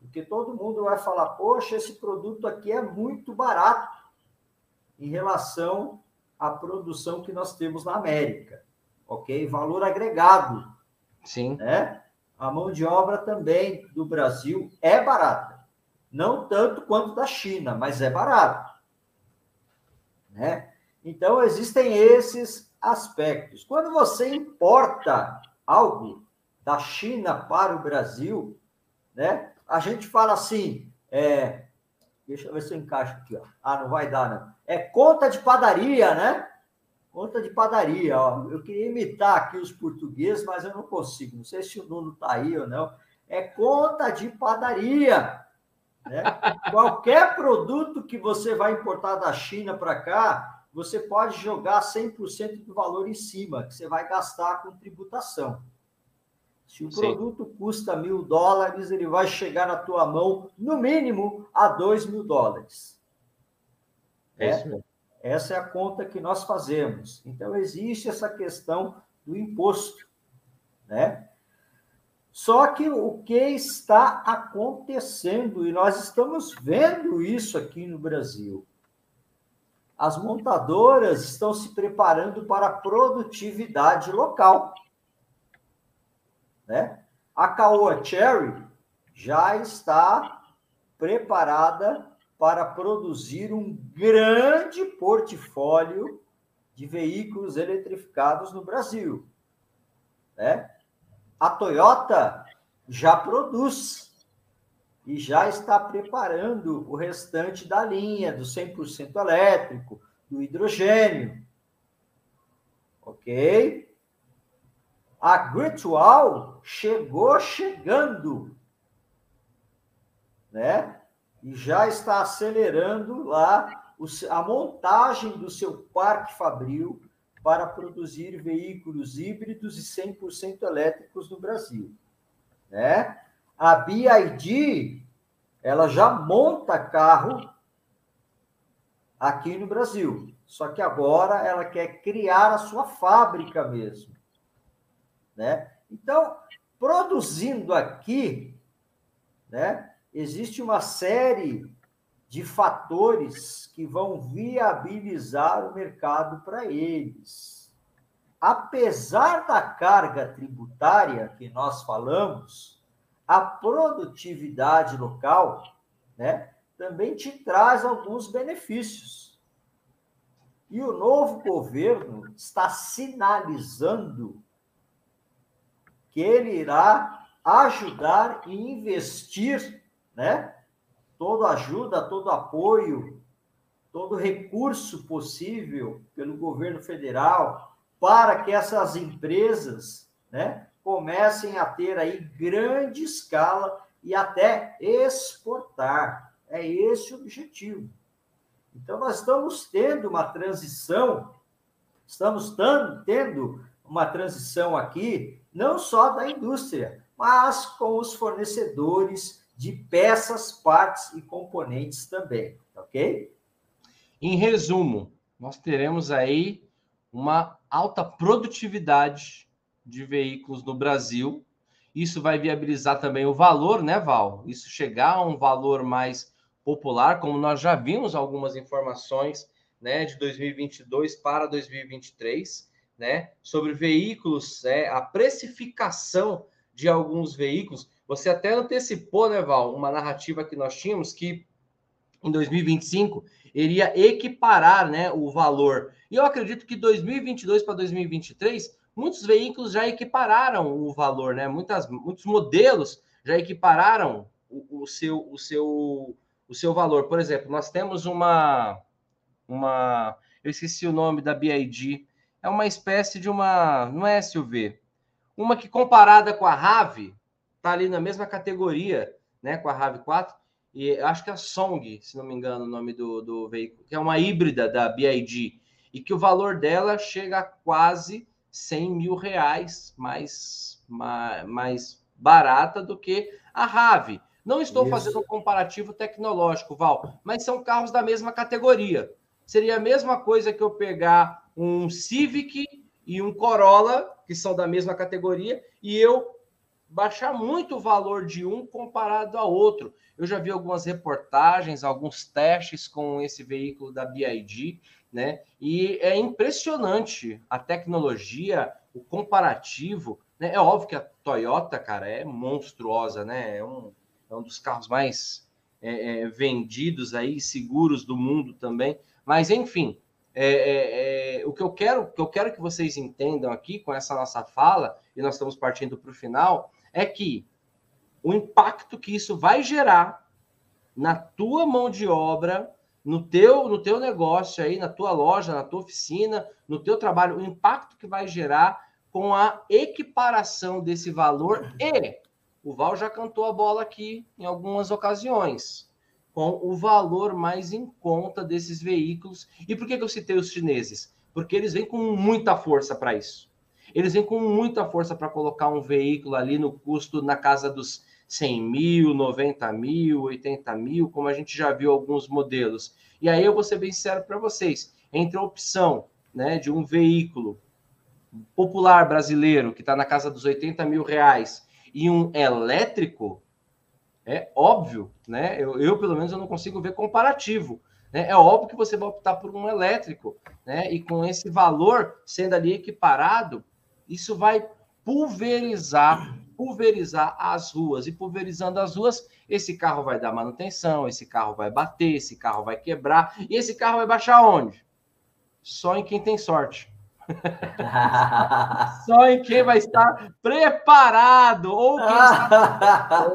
Porque 0.00 0.22
todo 0.22 0.54
mundo 0.54 0.84
vai 0.84 0.98
falar, 0.98 1.30
poxa, 1.30 1.76
esse 1.76 1.94
produto 1.94 2.46
aqui 2.46 2.72
é 2.72 2.80
muito 2.80 3.34
barato 3.34 3.96
em 4.98 5.08
relação 5.08 6.00
à 6.38 6.50
produção 6.50 7.22
que 7.22 7.32
nós 7.32 7.56
temos 7.56 7.84
na 7.84 7.94
América. 7.94 8.64
Ok? 9.06 9.46
Valor 9.48 9.82
agregado. 9.82 10.64
Sim. 11.24 11.56
Né? 11.56 12.02
A 12.38 12.50
mão 12.50 12.70
de 12.70 12.84
obra 12.84 13.18
também 13.18 13.86
do 13.94 14.04
Brasil 14.04 14.70
é 14.82 15.02
barata. 15.02 15.64
Não 16.12 16.46
tanto 16.48 16.82
quanto 16.82 17.14
da 17.14 17.26
China, 17.26 17.74
mas 17.74 18.00
é 18.00 18.10
barato. 18.10 18.74
Né? 20.30 20.72
Então, 21.04 21.42
existem 21.42 21.96
esses 21.96 22.72
aspectos. 22.80 23.64
Quando 23.64 23.90
você 23.90 24.34
importa 24.34 25.40
algo 25.66 26.24
da 26.62 26.78
China 26.78 27.34
para 27.34 27.74
o 27.74 27.82
Brasil, 27.82 28.58
né? 29.14 29.52
a 29.66 29.80
gente 29.80 30.06
fala 30.06 30.34
assim, 30.34 30.92
é, 31.10 31.66
deixa 32.26 32.48
eu 32.48 32.54
ver 32.54 32.62
se 32.62 32.74
eu 32.74 32.78
encaixo 32.78 33.14
aqui, 33.14 33.36
ó. 33.36 33.42
Ah, 33.62 33.78
não 33.78 33.88
vai 33.88 34.10
dar, 34.10 34.28
não. 34.28 34.54
É 34.66 34.78
conta 34.78 35.30
de 35.30 35.38
padaria, 35.38 36.14
né? 36.14 36.48
Conta 37.16 37.40
de 37.40 37.48
padaria, 37.48 38.20
ó. 38.20 38.46
Eu 38.50 38.62
queria 38.62 38.90
imitar 38.90 39.38
aqui 39.38 39.56
os 39.56 39.72
portugueses, 39.72 40.44
mas 40.44 40.64
eu 40.64 40.74
não 40.74 40.82
consigo. 40.82 41.38
Não 41.38 41.44
sei 41.44 41.62
se 41.62 41.80
o 41.80 41.88
Nuno 41.88 42.14
tá 42.14 42.32
aí 42.32 42.58
ou 42.58 42.68
não. 42.68 42.94
É 43.26 43.40
conta 43.40 44.10
de 44.10 44.28
padaria. 44.28 45.42
Né? 46.04 46.22
Qualquer 46.70 47.34
produto 47.34 48.02
que 48.02 48.18
você 48.18 48.54
vai 48.54 48.74
importar 48.74 49.16
da 49.16 49.32
China 49.32 49.72
para 49.72 49.98
cá, 49.98 50.66
você 50.70 51.00
pode 51.00 51.40
jogar 51.40 51.80
100% 51.80 52.62
do 52.66 52.74
valor 52.74 53.08
em 53.08 53.14
cima, 53.14 53.62
que 53.62 53.74
você 53.74 53.88
vai 53.88 54.06
gastar 54.06 54.60
com 54.62 54.76
tributação. 54.76 55.62
Se 56.66 56.84
o 56.84 56.92
Sim. 56.92 57.00
produto 57.00 57.46
custa 57.58 57.96
mil 57.96 58.24
dólares, 58.24 58.90
ele 58.90 59.06
vai 59.06 59.26
chegar 59.26 59.66
na 59.66 59.76
tua 59.76 60.04
mão, 60.04 60.50
no 60.58 60.76
mínimo, 60.76 61.48
a 61.54 61.68
dois 61.68 62.04
mil 62.04 62.22
dólares. 62.22 63.00
É, 64.36 64.50
é. 64.50 64.80
Essa 65.26 65.54
é 65.54 65.56
a 65.56 65.64
conta 65.64 66.04
que 66.04 66.20
nós 66.20 66.44
fazemos. 66.44 67.20
Então, 67.26 67.56
existe 67.56 68.08
essa 68.08 68.28
questão 68.28 69.02
do 69.26 69.36
imposto. 69.36 70.06
Né? 70.86 71.28
Só 72.30 72.68
que 72.68 72.88
o 72.88 73.24
que 73.24 73.34
está 73.34 74.22
acontecendo, 74.24 75.66
e 75.66 75.72
nós 75.72 76.00
estamos 76.04 76.54
vendo 76.54 77.20
isso 77.20 77.58
aqui 77.58 77.88
no 77.88 77.98
Brasil, 77.98 78.64
as 79.98 80.16
montadoras 80.16 81.24
estão 81.24 81.52
se 81.52 81.74
preparando 81.74 82.44
para 82.44 82.68
a 82.68 82.72
produtividade 82.72 84.12
local. 84.12 84.74
Né? 86.68 87.02
A 87.34 87.48
Caoa 87.48 88.04
Cherry 88.04 88.64
já 89.12 89.56
está 89.56 90.44
preparada 90.96 92.15
para 92.38 92.64
produzir 92.64 93.52
um 93.52 93.74
grande 93.94 94.84
portfólio 94.84 96.22
de 96.74 96.86
veículos 96.86 97.56
eletrificados 97.56 98.52
no 98.52 98.62
Brasil. 98.62 99.26
Né? 100.36 100.70
A 101.40 101.48
Toyota 101.50 102.44
já 102.88 103.16
produz 103.16 104.14
e 105.06 105.18
já 105.18 105.48
está 105.48 105.78
preparando 105.78 106.90
o 106.90 106.96
restante 106.96 107.66
da 107.66 107.84
linha 107.84 108.32
do 108.32 108.42
100% 108.42 109.16
elétrico, 109.16 110.00
do 110.28 110.42
hidrogênio. 110.42 111.46
Ok? 113.00 113.88
A 115.20 115.38
Virtual 115.52 116.60
chegou 116.62 117.38
chegando, 117.40 118.54
né? 120.50 121.00
E 121.42 121.54
já 121.54 121.86
está 121.86 122.20
acelerando 122.20 123.24
lá 123.24 123.94
a 124.30 124.42
montagem 124.42 125.38
do 125.38 125.50
seu 125.50 125.88
parque 125.94 126.34
fabril 126.34 127.00
para 127.42 127.66
produzir 127.66 128.42
veículos 128.42 129.18
híbridos 129.18 129.78
e 129.78 130.02
100% 130.02 130.62
elétricos 130.62 131.30
no 131.30 131.40
Brasil, 131.40 131.94
né? 132.68 133.20
A 133.56 133.76
BID, 133.76 135.02
ela 135.62 135.88
já 135.88 136.10
monta 136.10 136.78
carro 136.78 137.48
aqui 139.18 139.56
no 139.56 139.66
Brasil. 139.66 140.34
Só 140.46 140.68
que 140.68 140.82
agora 140.82 141.46
ela 141.46 141.64
quer 141.64 142.02
criar 142.02 142.52
a 142.52 142.58
sua 142.58 142.84
fábrica 142.84 143.66
mesmo. 143.66 144.14
Né? 145.34 145.70
Então, 145.90 146.36
produzindo 146.78 147.74
aqui, 147.74 148.58
né, 149.48 149.95
existe 150.18 150.62
uma 150.62 150.80
série 150.80 151.70
de 152.26 152.42
fatores 152.42 153.66
que 153.66 153.86
vão 153.86 154.22
viabilizar 154.22 155.70
o 155.70 155.74
mercado 155.74 156.42
para 156.42 156.64
eles. 156.64 157.70
Apesar 158.40 159.46
da 159.46 159.60
carga 159.60 160.26
tributária 160.26 161.28
que 161.36 161.50
nós 161.50 161.82
falamos, 161.82 162.82
a 163.28 163.42
produtividade 163.42 164.96
local, 164.96 165.62
né, 166.16 166.50
também 166.78 167.14
te 167.14 167.30
traz 167.32 167.84
alguns 167.84 168.32
benefícios. 168.32 169.38
E 170.70 170.80
o 170.80 170.92
novo 170.92 171.42
governo 171.42 172.32
está 172.34 172.70
sinalizando 172.70 174.42
que 176.10 176.22
ele 176.22 176.56
irá 176.56 177.26
ajudar 177.46 178.42
e 178.46 178.54
investir, 178.54 179.75
né? 180.16 180.54
Toda 181.18 181.50
ajuda, 181.50 182.08
todo 182.08 182.30
apoio, 182.30 183.22
todo 183.92 184.16
recurso 184.16 185.04
possível 185.04 186.02
pelo 186.14 186.36
governo 186.36 186.82
federal 186.82 187.76
para 188.00 188.42
que 188.42 188.52
essas 188.52 188.96
empresas, 188.96 190.10
né, 190.30 190.66
comecem 190.84 191.58
a 191.58 191.64
ter 191.64 191.98
aí 191.98 192.20
grande 192.20 193.04
escala 193.04 193.82
e 194.02 194.14
até 194.14 194.76
exportar. 194.80 196.34
É 196.48 196.64
esse 196.66 197.12
o 197.12 197.16
objetivo. 197.16 197.88
Então, 198.74 198.98
nós 198.98 199.20
estamos 199.20 199.64
tendo 199.64 200.08
uma 200.08 200.24
transição, 200.24 201.34
estamos 202.06 202.54
tendo 203.04 203.64
uma 203.84 204.06
transição 204.06 204.76
aqui, 204.76 205.40
não 205.52 205.78
só 205.78 206.10
da 206.10 206.28
indústria, 206.28 207.02
mas 207.16 207.64
com 207.64 207.98
os 207.98 208.14
fornecedores 208.14 209.42
de 209.56 209.72
peças, 209.72 210.52
partes 210.52 211.12
e 211.14 211.22
componentes 211.22 212.06
também, 212.06 212.58
ok? 212.74 213.34
Em 214.20 214.36
resumo, 214.36 215.12
nós 215.38 215.58
teremos 215.58 216.10
aí 216.10 216.66
uma 217.12 217.58
alta 217.70 218.04
produtividade 218.04 219.48
de 219.84 220.04
veículos 220.04 220.64
no 220.64 220.74
Brasil. 220.74 221.44
Isso 221.94 222.20
vai 222.20 222.38
viabilizar 222.38 223.00
também 223.00 223.24
o 223.24 223.34
valor, 223.34 223.82
né, 223.82 223.98
Val? 223.98 224.44
Isso 224.46 224.68
chegar 224.68 225.14
a 225.14 225.24
um 225.24 225.36
valor 225.36 225.82
mais 225.82 226.34
popular, 226.64 227.20
como 227.20 227.38
nós 227.38 227.60
já 227.60 227.74
vimos 227.74 228.14
algumas 228.14 228.56
informações 228.56 229.48
né, 229.80 230.04
de 230.04 230.18
2022 230.18 231.16
para 231.16 231.46
2023, 231.46 232.68
né, 232.98 233.30
sobre 233.42 233.72
veículos, 233.72 234.64
é, 234.64 234.88
a 234.88 235.00
precificação 235.00 236.46
de 236.74 236.88
alguns 236.88 237.34
veículos. 237.34 237.88
Você 238.06 238.28
até 238.28 238.52
antecipou, 238.52 239.28
né, 239.28 239.42
Val, 239.42 239.74
uma 239.74 239.90
narrativa 239.90 240.44
que 240.44 240.56
nós 240.56 240.78
tínhamos 240.78 241.12
que 241.12 241.46
em 242.22 242.30
2025 242.30 243.24
iria 243.54 243.98
equiparar 243.98 244.90
né, 244.90 245.10
o 245.12 245.30
valor. 245.30 245.92
E 246.10 246.16
eu 246.16 246.24
acredito 246.24 246.66
que 246.66 246.76
2022 246.76 247.62
para 247.62 247.74
2023, 247.74 248.76
muitos 248.94 249.24
veículos 249.24 249.72
já 249.72 249.86
equipararam 249.86 250.72
o 250.72 250.92
valor, 250.92 251.34
né? 251.34 251.48
Muitas, 251.48 251.88
muitos 251.88 252.24
modelos 252.24 253.02
já 253.24 253.36
equipararam 253.36 254.28
o, 254.48 254.82
o 254.82 254.86
seu, 254.86 255.28
o 255.30 255.38
seu 255.38 256.16
o 256.48 256.54
seu 256.54 256.72
valor. 256.72 257.04
Por 257.04 257.18
exemplo, 257.18 257.50
nós 257.50 257.70
temos 257.70 258.06
uma, 258.06 258.80
uma, 259.48 260.16
eu 260.42 260.50
esqueci 260.50 260.86
o 260.86 260.92
nome 260.92 261.20
da 261.20 261.34
BID, 261.34 262.06
é 262.42 262.48
uma 262.48 262.66
espécie 262.66 263.18
de 263.18 263.28
uma, 263.28 263.86
não 263.86 264.06
é 264.06 264.20
SUV, 264.22 264.78
uma 265.36 265.56
que 265.56 265.68
comparada 265.68 266.32
com 266.32 266.46
a 266.46 266.54
RAV, 266.54 267.14
está 267.66 267.72
ali 267.72 267.88
na 267.88 268.00
mesma 268.00 268.26
categoria, 268.26 269.12
né, 269.42 269.56
com 269.56 269.68
a 269.68 269.72
RAV 269.72 269.98
4, 270.04 270.34
e 270.72 270.96
acho 271.00 271.24
que 271.24 271.30
é 271.30 271.32
a 271.32 271.36
Song, 271.36 271.98
se 272.00 272.16
não 272.16 272.24
me 272.24 272.32
engano, 272.32 272.64
o 272.64 272.68
nome 272.68 272.92
do, 272.92 273.20
do 273.20 273.48
veículo, 273.48 273.82
que 273.84 273.94
é 273.94 273.98
uma 273.98 274.18
híbrida 274.18 274.68
da 274.68 274.88
BID, 274.88 275.60
e 275.92 276.00
que 276.00 276.14
o 276.14 276.18
valor 276.18 276.60
dela 276.60 276.96
chega 276.96 277.40
a 277.40 277.42
quase 277.42 278.28
100 278.52 278.90
mil 278.92 279.14
reais 279.16 279.94
mais, 279.96 280.84
mais, 280.86 281.44
mais 281.48 282.06
barata 282.14 282.82
do 282.82 282.96
que 282.96 283.30
a 283.52 283.66
RAV. 283.66 284.20
Não 284.44 284.60
estou 284.60 284.82
Isso. 284.84 284.90
fazendo 284.90 285.18
um 285.18 285.24
comparativo 285.24 285.92
tecnológico, 285.92 286.76
Val, 286.76 287.20
mas 287.24 287.44
são 287.44 287.64
carros 287.64 287.90
da 287.90 288.02
mesma 288.02 288.30
categoria. 288.30 289.12
Seria 289.44 289.76
a 289.76 289.80
mesma 289.80 290.20
coisa 290.20 290.52
que 290.52 290.62
eu 290.62 290.70
pegar 290.70 291.48
um 291.56 291.90
Civic 291.90 292.64
e 293.04 293.20
um 293.20 293.34
Corolla, 293.34 294.08
que 294.26 294.34
são 294.34 294.54
da 294.54 294.66
mesma 294.66 294.94
categoria, 294.94 295.62
e 295.82 295.96
eu 295.96 296.35
baixar 296.88 297.32
muito 297.32 297.76
o 297.76 297.80
valor 297.80 298.26
de 298.26 298.44
um 298.44 298.66
comparado 298.66 299.36
ao 299.36 299.52
outro. 299.52 299.94
Eu 300.16 300.26
já 300.26 300.38
vi 300.38 300.50
algumas 300.50 300.84
reportagens, 300.84 301.84
alguns 301.84 302.24
testes 302.24 302.88
com 302.88 303.20
esse 303.20 303.42
veículo 303.42 303.92
da 303.92 304.04
BID, 304.04 304.80
né? 305.12 305.42
E 305.60 305.98
é 306.00 306.16
impressionante 306.16 307.42
a 307.48 307.58
tecnologia, 307.58 308.72
o 308.94 309.00
comparativo. 309.00 310.20
Né? 310.38 310.54
É 310.54 310.60
óbvio 310.60 310.88
que 310.88 310.96
a 310.96 311.00
Toyota, 311.00 311.78
cara, 311.78 312.08
é 312.08 312.24
monstruosa, 312.24 313.24
né? 313.24 313.58
É 313.58 313.64
um, 313.64 313.92
é 314.30 314.34
um 314.34 314.42
dos 314.42 314.58
carros 314.58 314.88
mais 314.88 315.46
é, 315.80 316.20
é, 316.20 316.28
vendidos 316.28 317.14
aí, 317.14 317.40
seguros 317.40 318.04
do 318.04 318.16
mundo 318.16 318.54
também. 318.54 318.98
Mas, 319.24 319.50
enfim, 319.50 319.98
é, 320.34 320.52
é, 320.52 321.40
é, 321.40 321.46
o 321.46 321.52
que 321.52 321.62
eu 321.62 321.70
quero 321.70 322.12
que 322.12 322.20
eu 322.20 322.26
quero 322.26 322.52
que 322.52 322.60
vocês 322.60 322.98
entendam 322.98 323.50
aqui 323.50 323.78
com 323.78 323.92
essa 323.92 324.14
nossa 324.14 324.44
fala, 324.44 324.98
e 325.16 325.22
nós 325.22 325.34
estamos 325.34 325.56
partindo 325.56 325.96
para 325.96 326.10
o 326.10 326.14
final, 326.14 326.70
é 326.96 327.04
que 327.04 327.46
o 328.22 328.32
impacto 328.32 328.98
que 328.98 329.14
isso 329.14 329.36
vai 329.36 329.62
gerar 329.62 330.26
na 330.96 331.14
tua 331.14 331.66
mão 331.66 331.90
de 331.90 332.08
obra, 332.08 332.74
no 333.04 333.22
teu, 333.22 333.68
no 333.68 333.82
teu 333.82 334.00
negócio 334.00 334.64
aí, 334.64 334.78
na 334.78 334.88
tua 334.88 335.12
loja, 335.12 335.54
na 335.54 335.62
tua 335.62 335.80
oficina, 335.80 336.48
no 336.66 336.78
teu 336.78 336.96
trabalho, 336.96 337.36
o 337.36 337.44
impacto 337.44 337.98
que 337.98 338.06
vai 338.06 338.26
gerar 338.26 338.82
com 339.10 339.34
a 339.34 339.62
equiparação 339.68 340.82
desse 340.82 341.10
valor 341.10 341.70
e 341.78 342.18
o 342.64 342.72
Val 342.74 342.96
já 342.96 343.10
cantou 343.10 343.44
a 343.44 343.52
bola 343.52 343.82
aqui 343.82 344.26
em 344.38 344.46
algumas 344.46 344.90
ocasiões, 344.90 345.92
com 346.32 346.58
o 346.62 346.74
valor 346.74 347.34
mais 347.34 347.74
em 347.74 347.84
conta 348.00 348.42
desses 348.42 348.80
veículos. 348.80 349.46
E 349.68 349.76
por 349.76 349.86
que, 349.86 349.98
que 349.98 350.02
eu 350.02 350.08
citei 350.08 350.36
os 350.36 350.50
chineses? 350.50 351.14
Porque 351.34 351.54
eles 351.54 351.74
vêm 351.74 351.84
com 351.84 351.98
muita 352.16 352.56
força 352.56 352.94
para 352.94 353.14
isso. 353.14 353.50
Eles 353.96 354.12
vêm 354.12 354.22
com 354.22 354.38
muita 354.38 354.84
força 354.84 355.14
para 355.14 355.26
colocar 355.26 355.70
um 355.70 355.80
veículo 355.80 356.34
ali 356.34 356.58
no 356.58 356.70
custo 356.70 357.22
na 357.22 357.34
casa 357.34 357.70
dos 357.70 358.04
100 358.28 358.62
mil, 358.62 359.14
90 359.14 359.72
mil, 359.72 360.24
80 360.24 360.76
mil, 360.76 361.08
como 361.08 361.28
a 361.28 361.32
gente 361.32 361.56
já 361.56 361.72
viu 361.72 361.90
alguns 361.90 362.28
modelos. 362.28 362.94
E 363.22 363.26
aí 363.26 363.42
eu 363.42 363.54
vou 363.54 363.64
ser 363.64 363.78
bem 363.78 363.90
sincero 363.90 364.22
para 364.24 364.36
vocês: 364.36 364.94
entre 365.10 365.38
a 365.38 365.42
opção 365.42 366.08
né, 366.34 366.58
de 366.58 366.70
um 366.70 366.84
veículo 366.84 367.58
popular 368.54 369.08
brasileiro 369.08 369.72
que 369.72 369.80
está 369.80 369.96
na 369.96 370.04
casa 370.04 370.30
dos 370.30 370.44
80 370.44 370.84
mil 370.84 371.02
reais 371.02 371.66
e 371.94 372.10
um 372.10 372.30
elétrico, 372.34 373.40
é 374.26 374.50
óbvio, 374.54 375.10
né? 375.26 375.56
Eu, 375.58 375.80
eu, 375.80 375.98
pelo 375.98 376.16
menos, 376.16 376.32
eu 376.32 376.38
não 376.38 376.46
consigo 376.46 376.82
ver 376.82 376.92
comparativo. 376.92 377.80
Né? 378.12 378.28
É 378.28 378.36
óbvio 378.36 378.68
que 378.68 378.76
você 378.76 378.94
vai 378.94 379.08
optar 379.08 379.36
por 379.36 379.56
um 379.56 379.66
elétrico, 379.66 380.36
né? 380.66 380.92
E 380.92 381.00
com 381.00 381.24
esse 381.24 381.48
valor 381.48 382.20
sendo 382.26 382.52
ali 382.52 382.74
equiparado, 382.74 383.64
isso 384.08 384.36
vai 384.36 384.66
pulverizar, 385.04 386.36
pulverizar 386.56 387.36
as 387.38 387.72
ruas. 387.72 388.06
E 388.06 388.12
pulverizando 388.12 388.80
as 388.80 388.96
ruas, 388.96 389.28
esse 389.48 389.76
carro 389.76 390.02
vai 390.02 390.18
dar 390.18 390.32
manutenção, 390.32 391.06
esse 391.06 391.26
carro 391.26 391.54
vai 391.54 391.70
bater, 391.70 392.16
esse 392.16 392.36
carro 392.36 392.64
vai 392.64 392.76
quebrar, 392.76 393.34
e 393.48 393.56
esse 393.56 393.74
carro 393.74 393.98
vai 393.98 394.06
baixar 394.06 394.42
onde? 394.42 394.86
só 395.66 395.96
em 395.96 396.04
quem 396.04 396.22
tem 396.22 396.38
sorte. 396.38 396.94
Só 399.04 399.26
em 399.26 399.42
quem 399.42 399.64
vai 399.64 399.78
estar 399.78 400.32
preparado 400.40 401.72
ou 401.72 401.96
quem 401.96 402.06
está 402.06 403.26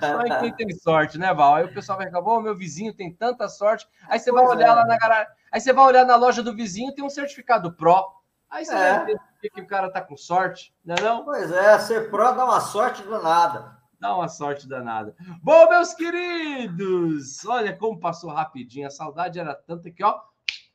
Só 0.00 0.22
em 0.22 0.38
quem 0.38 0.52
tem 0.52 0.70
sorte, 0.76 1.18
né, 1.18 1.34
Val? 1.34 1.56
Aí 1.56 1.64
o 1.64 1.74
pessoal 1.74 1.98
vai 1.98 2.06
ficar, 2.06 2.20
bom, 2.20 2.40
meu 2.40 2.54
vizinho 2.54 2.94
tem 2.94 3.12
tanta 3.12 3.48
sorte. 3.48 3.88
Aí 4.08 4.20
você 4.20 4.30
vai 4.30 4.46
olhar 4.46 4.68
é. 4.68 4.72
lá 4.72 4.86
na 4.86 4.96
garagem, 4.96 5.32
aí 5.50 5.60
você 5.60 5.72
vai 5.72 5.84
olhar 5.84 6.04
na 6.06 6.14
loja 6.14 6.40
do 6.40 6.54
vizinho, 6.54 6.94
tem 6.94 7.04
um 7.04 7.10
certificado 7.10 7.72
Pro. 7.72 8.04
Aí 8.50 8.64
você 8.64 8.74
é. 8.74 8.94
vai 8.94 9.06
ver 9.06 9.50
que 9.50 9.60
o 9.60 9.66
cara 9.66 9.90
tá 9.90 10.00
com 10.00 10.16
sorte, 10.16 10.74
não 10.84 10.94
é 10.94 11.00
não? 11.00 11.24
Pois 11.24 11.50
é, 11.52 11.78
ser 11.78 12.10
Pro 12.10 12.32
dá 12.32 12.44
uma 12.44 12.60
sorte 12.60 13.02
danada. 13.02 13.76
Dá 14.00 14.14
uma 14.14 14.28
sorte 14.28 14.68
danada. 14.68 15.14
Bom, 15.42 15.68
meus 15.68 15.92
queridos, 15.92 17.44
olha 17.44 17.76
como 17.76 17.98
passou 17.98 18.30
rapidinho. 18.30 18.86
A 18.86 18.90
saudade 18.90 19.40
era 19.40 19.54
tanta 19.54 19.90
que, 19.90 20.04
ó, 20.04 20.20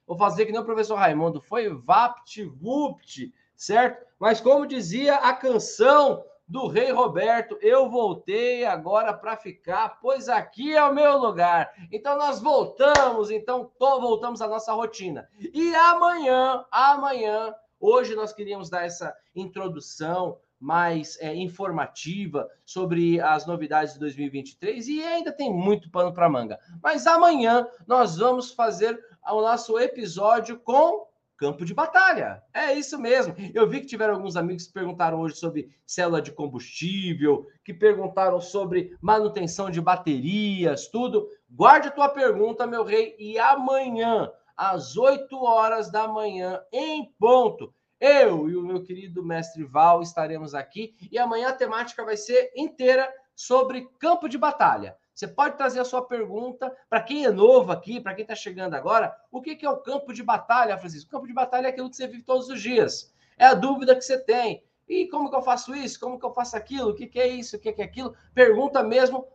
Vou 0.06 0.18
fazer 0.18 0.46
que 0.46 0.52
nem 0.52 0.60
o 0.60 0.66
professor 0.66 0.96
Raimundo, 0.96 1.42
foi 1.42 1.70
vapt-vupt, 1.70 3.34
certo? 3.56 4.06
Mas 4.20 4.42
como 4.42 4.68
dizia 4.68 5.16
a 5.16 5.34
canção 5.34 6.24
do 6.46 6.68
Rei 6.68 6.92
Roberto, 6.92 7.58
eu 7.62 7.90
voltei 7.90 8.66
agora 8.66 9.14
para 9.14 9.38
ficar, 9.38 10.00
pois 10.02 10.28
aqui 10.28 10.76
é 10.76 10.84
o 10.84 10.94
meu 10.94 11.18
lugar. 11.18 11.74
Então 11.90 12.18
nós 12.18 12.42
voltamos, 12.42 13.32
então 13.32 13.72
voltamos 13.80 14.42
à 14.42 14.48
nossa 14.48 14.74
rotina. 14.74 15.28
E 15.40 15.74
amanhã, 15.74 16.66
amanhã, 16.70 17.56
hoje 17.84 18.16
nós 18.16 18.32
queríamos 18.32 18.70
dar 18.70 18.86
essa 18.86 19.14
introdução 19.36 20.38
mais 20.60 21.18
é, 21.20 21.36
informativa 21.36 22.50
sobre 22.66 23.20
as 23.20 23.46
novidades 23.46 23.96
de 23.96 24.00
2023 24.00 24.88
e 24.88 25.04
ainda 25.04 25.34
tem 25.34 25.54
muito 25.54 25.92
pano 25.92 26.14
para 26.14 26.30
manga. 26.30 26.58
Mas 26.82 27.06
amanhã 27.06 27.68
nós 27.86 28.18
vamos 28.18 28.52
fazer 28.52 28.98
o 29.28 29.42
nosso 29.42 29.78
episódio 29.78 30.58
com 30.60 31.06
campo 31.38 31.66
de 31.66 31.74
batalha. 31.74 32.42
É 32.54 32.72
isso 32.74 32.98
mesmo. 32.98 33.36
Eu 33.54 33.68
vi 33.68 33.82
que 33.82 33.88
tiveram 33.88 34.14
alguns 34.14 34.38
amigos 34.38 34.68
que 34.68 34.72
perguntaram 34.72 35.20
hoje 35.20 35.36
sobre 35.36 35.70
célula 35.86 36.22
de 36.22 36.32
combustível, 36.32 37.46
que 37.66 37.74
perguntaram 37.74 38.40
sobre 38.40 38.96
manutenção 39.02 39.70
de 39.70 39.82
baterias, 39.82 40.88
tudo. 40.88 41.28
Guarde 41.50 41.90
a 41.90 41.92
tua 41.92 42.08
pergunta, 42.08 42.66
meu 42.66 42.86
rei, 42.86 43.16
e 43.20 43.38
amanhã, 43.38 44.32
às 44.56 44.98
8 44.98 45.36
horas 45.44 45.92
da 45.92 46.08
manhã, 46.08 46.62
em 46.72 47.12
ponto, 47.20 47.74
eu 48.00 48.50
e 48.50 48.56
o 48.56 48.62
meu 48.62 48.84
querido 48.84 49.24
mestre 49.24 49.64
Val 49.64 50.02
estaremos 50.02 50.54
aqui 50.54 50.96
e 51.12 51.18
amanhã 51.18 51.50
a 51.50 51.54
temática 51.54 52.04
vai 52.04 52.18
ser 52.18 52.52
inteira 52.56 53.10
sobre 53.36 53.88
campo 54.00 54.28
de 54.28 54.38
batalha. 54.38 54.98
Você 55.14 55.28
pode 55.28 55.58
trazer 55.58 55.80
a 55.80 55.86
sua 55.86 56.06
pergunta 56.06 56.76
para 56.90 57.02
quem 57.02 57.26
é 57.26 57.32
novo 57.32 57.72
aqui, 57.72 58.02
para 58.02 58.16
quem 58.16 58.24
está 58.24 58.36
chegando 58.36 58.74
agora. 58.74 59.16
O 59.32 59.42
que, 59.42 59.56
que 59.56 59.66
é 59.66 59.70
o 59.70 59.78
campo 59.78 60.12
de 60.12 60.24
batalha, 60.24 60.78
Francisco? 60.78 61.08
O 61.08 61.12
campo 61.12 61.28
de 61.28 61.34
batalha 61.34 61.68
é 61.68 61.70
aquilo 61.70 61.90
que 61.90 61.96
você 61.96 62.08
vive 62.08 62.24
todos 62.24 62.50
os 62.50 62.62
dias. 62.62 63.14
É 63.38 63.46
a 63.46 63.54
dúvida 63.54 63.96
que 63.96 64.02
você 64.02 64.18
tem. 64.18 64.64
E 64.88 65.08
como 65.08 65.30
que 65.30 65.36
eu 65.36 65.42
faço 65.42 65.76
isso? 65.76 66.00
Como 66.00 66.20
que 66.20 66.26
eu 66.26 66.34
faço 66.34 66.58
aquilo? 66.58 66.90
O 66.90 66.96
que, 66.96 67.08
que 67.08 67.20
é 67.20 67.28
isso? 67.28 67.56
O 67.56 67.60
que, 67.60 67.72
que 67.72 67.82
é 67.82 67.86
aquilo? 67.86 68.16
Pergunta 68.34 68.84
mesmo 68.84 69.28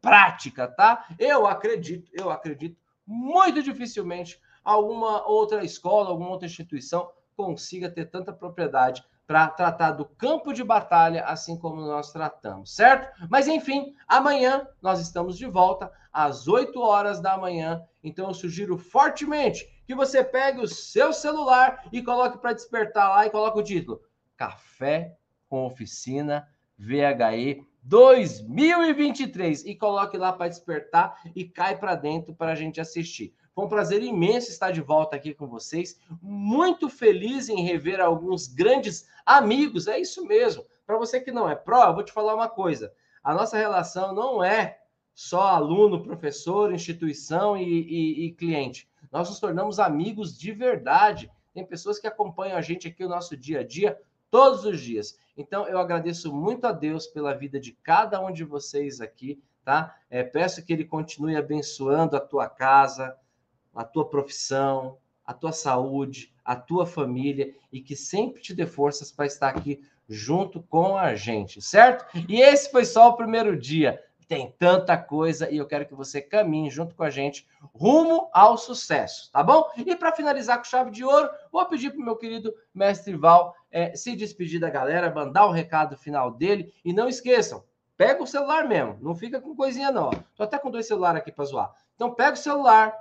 prática, 0.00 0.66
tá? 0.66 1.06
Eu 1.18 1.46
acredito, 1.46 2.10
eu 2.12 2.30
acredito 2.30 2.80
muito 3.06 3.62
dificilmente 3.62 4.40
alguma 4.66 5.24
outra 5.28 5.64
escola, 5.64 6.10
alguma 6.10 6.30
outra 6.30 6.46
instituição 6.46 7.08
consiga 7.36 7.88
ter 7.88 8.06
tanta 8.06 8.32
propriedade 8.32 9.04
para 9.26 9.48
tratar 9.48 9.92
do 9.92 10.04
campo 10.04 10.52
de 10.52 10.64
batalha, 10.64 11.24
assim 11.24 11.56
como 11.56 11.80
nós 11.80 12.12
tratamos, 12.12 12.74
certo? 12.74 13.26
Mas 13.30 13.46
enfim, 13.46 13.94
amanhã 14.08 14.66
nós 14.82 15.00
estamos 15.00 15.38
de 15.38 15.46
volta 15.46 15.90
às 16.12 16.48
8 16.48 16.80
horas 16.80 17.20
da 17.20 17.36
manhã. 17.36 17.82
Então 18.02 18.28
eu 18.28 18.34
sugiro 18.34 18.76
fortemente 18.76 19.68
que 19.86 19.94
você 19.94 20.24
pegue 20.24 20.60
o 20.60 20.68
seu 20.68 21.12
celular 21.12 21.84
e 21.92 22.02
coloque 22.02 22.38
para 22.38 22.52
despertar 22.52 23.08
lá 23.08 23.26
e 23.26 23.30
coloque 23.30 23.58
o 23.58 23.64
título: 23.64 24.00
Café 24.36 25.16
com 25.48 25.64
Oficina 25.64 26.48
VHE 26.78 27.64
2023 27.82 29.64
e 29.64 29.74
coloque 29.76 30.16
lá 30.16 30.32
para 30.32 30.48
despertar 30.48 31.20
e 31.34 31.44
cai 31.44 31.76
para 31.76 31.94
dentro 31.94 32.34
para 32.34 32.52
a 32.52 32.56
gente 32.56 32.80
assistir. 32.80 33.34
Foi 33.56 33.64
um 33.64 33.70
prazer 33.70 34.02
imenso 34.02 34.50
estar 34.50 34.70
de 34.70 34.82
volta 34.82 35.16
aqui 35.16 35.32
com 35.32 35.46
vocês. 35.46 35.98
Muito 36.20 36.90
feliz 36.90 37.48
em 37.48 37.62
rever 37.62 38.02
alguns 38.02 38.46
grandes 38.46 39.08
amigos. 39.24 39.86
É 39.86 39.98
isso 39.98 40.26
mesmo. 40.26 40.62
Para 40.86 40.98
você 40.98 41.22
que 41.22 41.32
não 41.32 41.48
é 41.48 41.54
pró, 41.54 41.86
eu 41.86 41.94
vou 41.94 42.04
te 42.04 42.12
falar 42.12 42.34
uma 42.34 42.50
coisa. 42.50 42.92
A 43.24 43.32
nossa 43.32 43.56
relação 43.56 44.14
não 44.14 44.44
é 44.44 44.80
só 45.14 45.40
aluno, 45.40 46.02
professor, 46.02 46.70
instituição 46.70 47.56
e, 47.56 47.64
e, 47.64 48.26
e 48.26 48.32
cliente. 48.32 48.86
Nós 49.10 49.30
nos 49.30 49.40
tornamos 49.40 49.80
amigos 49.80 50.36
de 50.36 50.52
verdade. 50.52 51.30
Tem 51.54 51.64
pessoas 51.64 51.98
que 51.98 52.06
acompanham 52.06 52.58
a 52.58 52.60
gente 52.60 52.86
aqui 52.86 53.06
o 53.06 53.08
nosso 53.08 53.34
dia 53.38 53.60
a 53.60 53.64
dia 53.66 53.98
todos 54.30 54.66
os 54.66 54.82
dias. 54.82 55.18
Então, 55.34 55.66
eu 55.66 55.78
agradeço 55.78 56.30
muito 56.30 56.66
a 56.66 56.72
Deus 56.72 57.06
pela 57.06 57.32
vida 57.32 57.58
de 57.58 57.72
cada 57.72 58.20
um 58.20 58.30
de 58.30 58.44
vocês 58.44 59.00
aqui, 59.00 59.42
tá? 59.64 59.96
É, 60.10 60.22
peço 60.22 60.62
que 60.62 60.74
Ele 60.74 60.84
continue 60.84 61.36
abençoando 61.36 62.18
a 62.18 62.20
tua 62.20 62.50
casa, 62.50 63.16
a 63.76 63.84
tua 63.84 64.08
profissão, 64.08 64.98
a 65.24 65.34
tua 65.34 65.52
saúde, 65.52 66.32
a 66.44 66.56
tua 66.56 66.86
família 66.86 67.54
e 67.72 67.80
que 67.80 67.96
sempre 67.96 68.40
te 68.40 68.54
dê 68.54 68.66
forças 68.66 69.10
para 69.12 69.26
estar 69.26 69.48
aqui 69.48 69.82
junto 70.08 70.62
com 70.62 70.96
a 70.96 71.14
gente, 71.14 71.60
certo? 71.60 72.06
E 72.28 72.40
esse 72.40 72.70
foi 72.70 72.84
só 72.84 73.08
o 73.08 73.16
primeiro 73.16 73.58
dia. 73.58 74.02
Tem 74.28 74.52
tanta 74.58 74.96
coisa 74.96 75.48
e 75.50 75.56
eu 75.56 75.66
quero 75.66 75.86
que 75.86 75.94
você 75.94 76.20
caminhe 76.20 76.68
junto 76.68 76.96
com 76.96 77.04
a 77.04 77.10
gente 77.10 77.46
rumo 77.72 78.28
ao 78.32 78.58
sucesso, 78.58 79.30
tá 79.30 79.40
bom? 79.42 79.70
E 79.76 79.94
para 79.94 80.10
finalizar 80.10 80.58
com 80.58 80.64
chave 80.64 80.90
de 80.90 81.04
ouro, 81.04 81.30
vou 81.52 81.64
pedir 81.66 81.90
para 81.90 82.00
o 82.00 82.04
meu 82.04 82.16
querido 82.16 82.52
mestre 82.74 83.14
Val 83.16 83.54
é, 83.70 83.94
se 83.94 84.16
despedir 84.16 84.58
da 84.58 84.68
galera, 84.68 85.14
mandar 85.14 85.46
o 85.46 85.52
recado 85.52 85.96
final 85.96 86.32
dele 86.32 86.72
e 86.84 86.92
não 86.92 87.08
esqueçam, 87.08 87.62
pega 87.96 88.20
o 88.20 88.26
celular 88.26 88.66
mesmo, 88.66 88.98
não 89.00 89.14
fica 89.14 89.40
com 89.40 89.54
coisinha 89.54 89.92
não. 89.92 90.10
Tô 90.34 90.42
até 90.42 90.58
com 90.58 90.72
dois 90.72 90.88
celulares 90.88 91.20
aqui 91.20 91.30
para 91.30 91.44
zoar. 91.44 91.72
Então 91.94 92.12
pega 92.12 92.32
o 92.32 92.36
celular, 92.36 92.92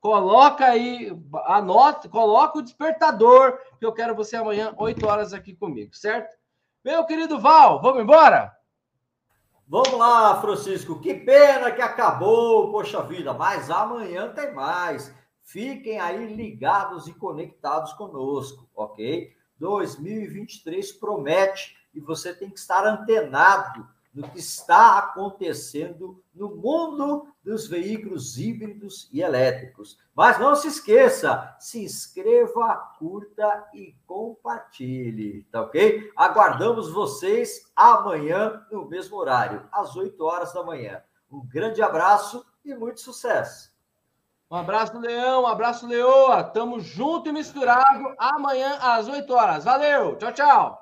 Coloca 0.00 0.64
aí, 0.64 1.12
anota, 1.44 2.08
coloca 2.08 2.58
o 2.58 2.62
despertador, 2.62 3.58
que 3.78 3.84
eu 3.84 3.92
quero 3.92 4.14
você 4.14 4.36
amanhã, 4.36 4.72
8 4.78 5.06
horas 5.06 5.34
aqui 5.34 5.54
comigo, 5.54 5.94
certo? 5.94 6.34
Meu 6.82 7.04
querido 7.04 7.38
Val, 7.38 7.82
vamos 7.82 8.02
embora? 8.02 8.56
Vamos 9.68 9.92
lá, 9.92 10.40
Francisco. 10.40 10.98
Que 11.00 11.14
pena 11.14 11.70
que 11.70 11.82
acabou, 11.82 12.72
poxa 12.72 13.02
vida, 13.02 13.34
mas 13.34 13.70
amanhã 13.70 14.32
tem 14.32 14.54
mais. 14.54 15.14
Fiquem 15.42 16.00
aí 16.00 16.34
ligados 16.34 17.06
e 17.06 17.12
conectados 17.12 17.92
conosco, 17.92 18.68
ok? 18.74 19.32
2023 19.58 20.92
promete 20.92 21.76
e 21.92 22.00
você 22.00 22.34
tem 22.34 22.48
que 22.48 22.58
estar 22.58 22.86
antenado 22.86 23.86
no 24.12 24.28
que 24.28 24.38
está 24.38 24.98
acontecendo 24.98 26.22
no 26.34 26.56
mundo 26.56 27.28
dos 27.42 27.68
veículos 27.68 28.38
híbridos 28.38 29.08
e 29.12 29.20
elétricos. 29.20 29.98
Mas 30.14 30.38
não 30.38 30.54
se 30.56 30.68
esqueça, 30.68 31.54
se 31.58 31.82
inscreva, 31.82 32.76
curta 32.98 33.68
e 33.72 33.94
compartilhe, 34.06 35.44
tá 35.44 35.62
ok? 35.62 36.10
Aguardamos 36.16 36.90
vocês 36.90 37.70
amanhã 37.74 38.66
no 38.70 38.88
mesmo 38.88 39.16
horário, 39.16 39.68
às 39.72 39.96
8 39.96 40.22
horas 40.24 40.52
da 40.52 40.62
manhã. 40.62 41.02
Um 41.30 41.46
grande 41.46 41.80
abraço 41.80 42.44
e 42.64 42.74
muito 42.74 43.00
sucesso. 43.00 43.70
Um 44.50 44.56
abraço, 44.56 44.98
Leão, 44.98 45.44
um 45.44 45.46
abraço, 45.46 45.86
Leoa. 45.86 46.42
Tamo 46.42 46.80
junto 46.80 47.28
e 47.28 47.32
misturado 47.32 48.12
amanhã 48.18 48.78
às 48.80 49.06
8 49.06 49.32
horas. 49.32 49.64
Valeu, 49.64 50.16
tchau, 50.16 50.32
tchau. 50.32 50.79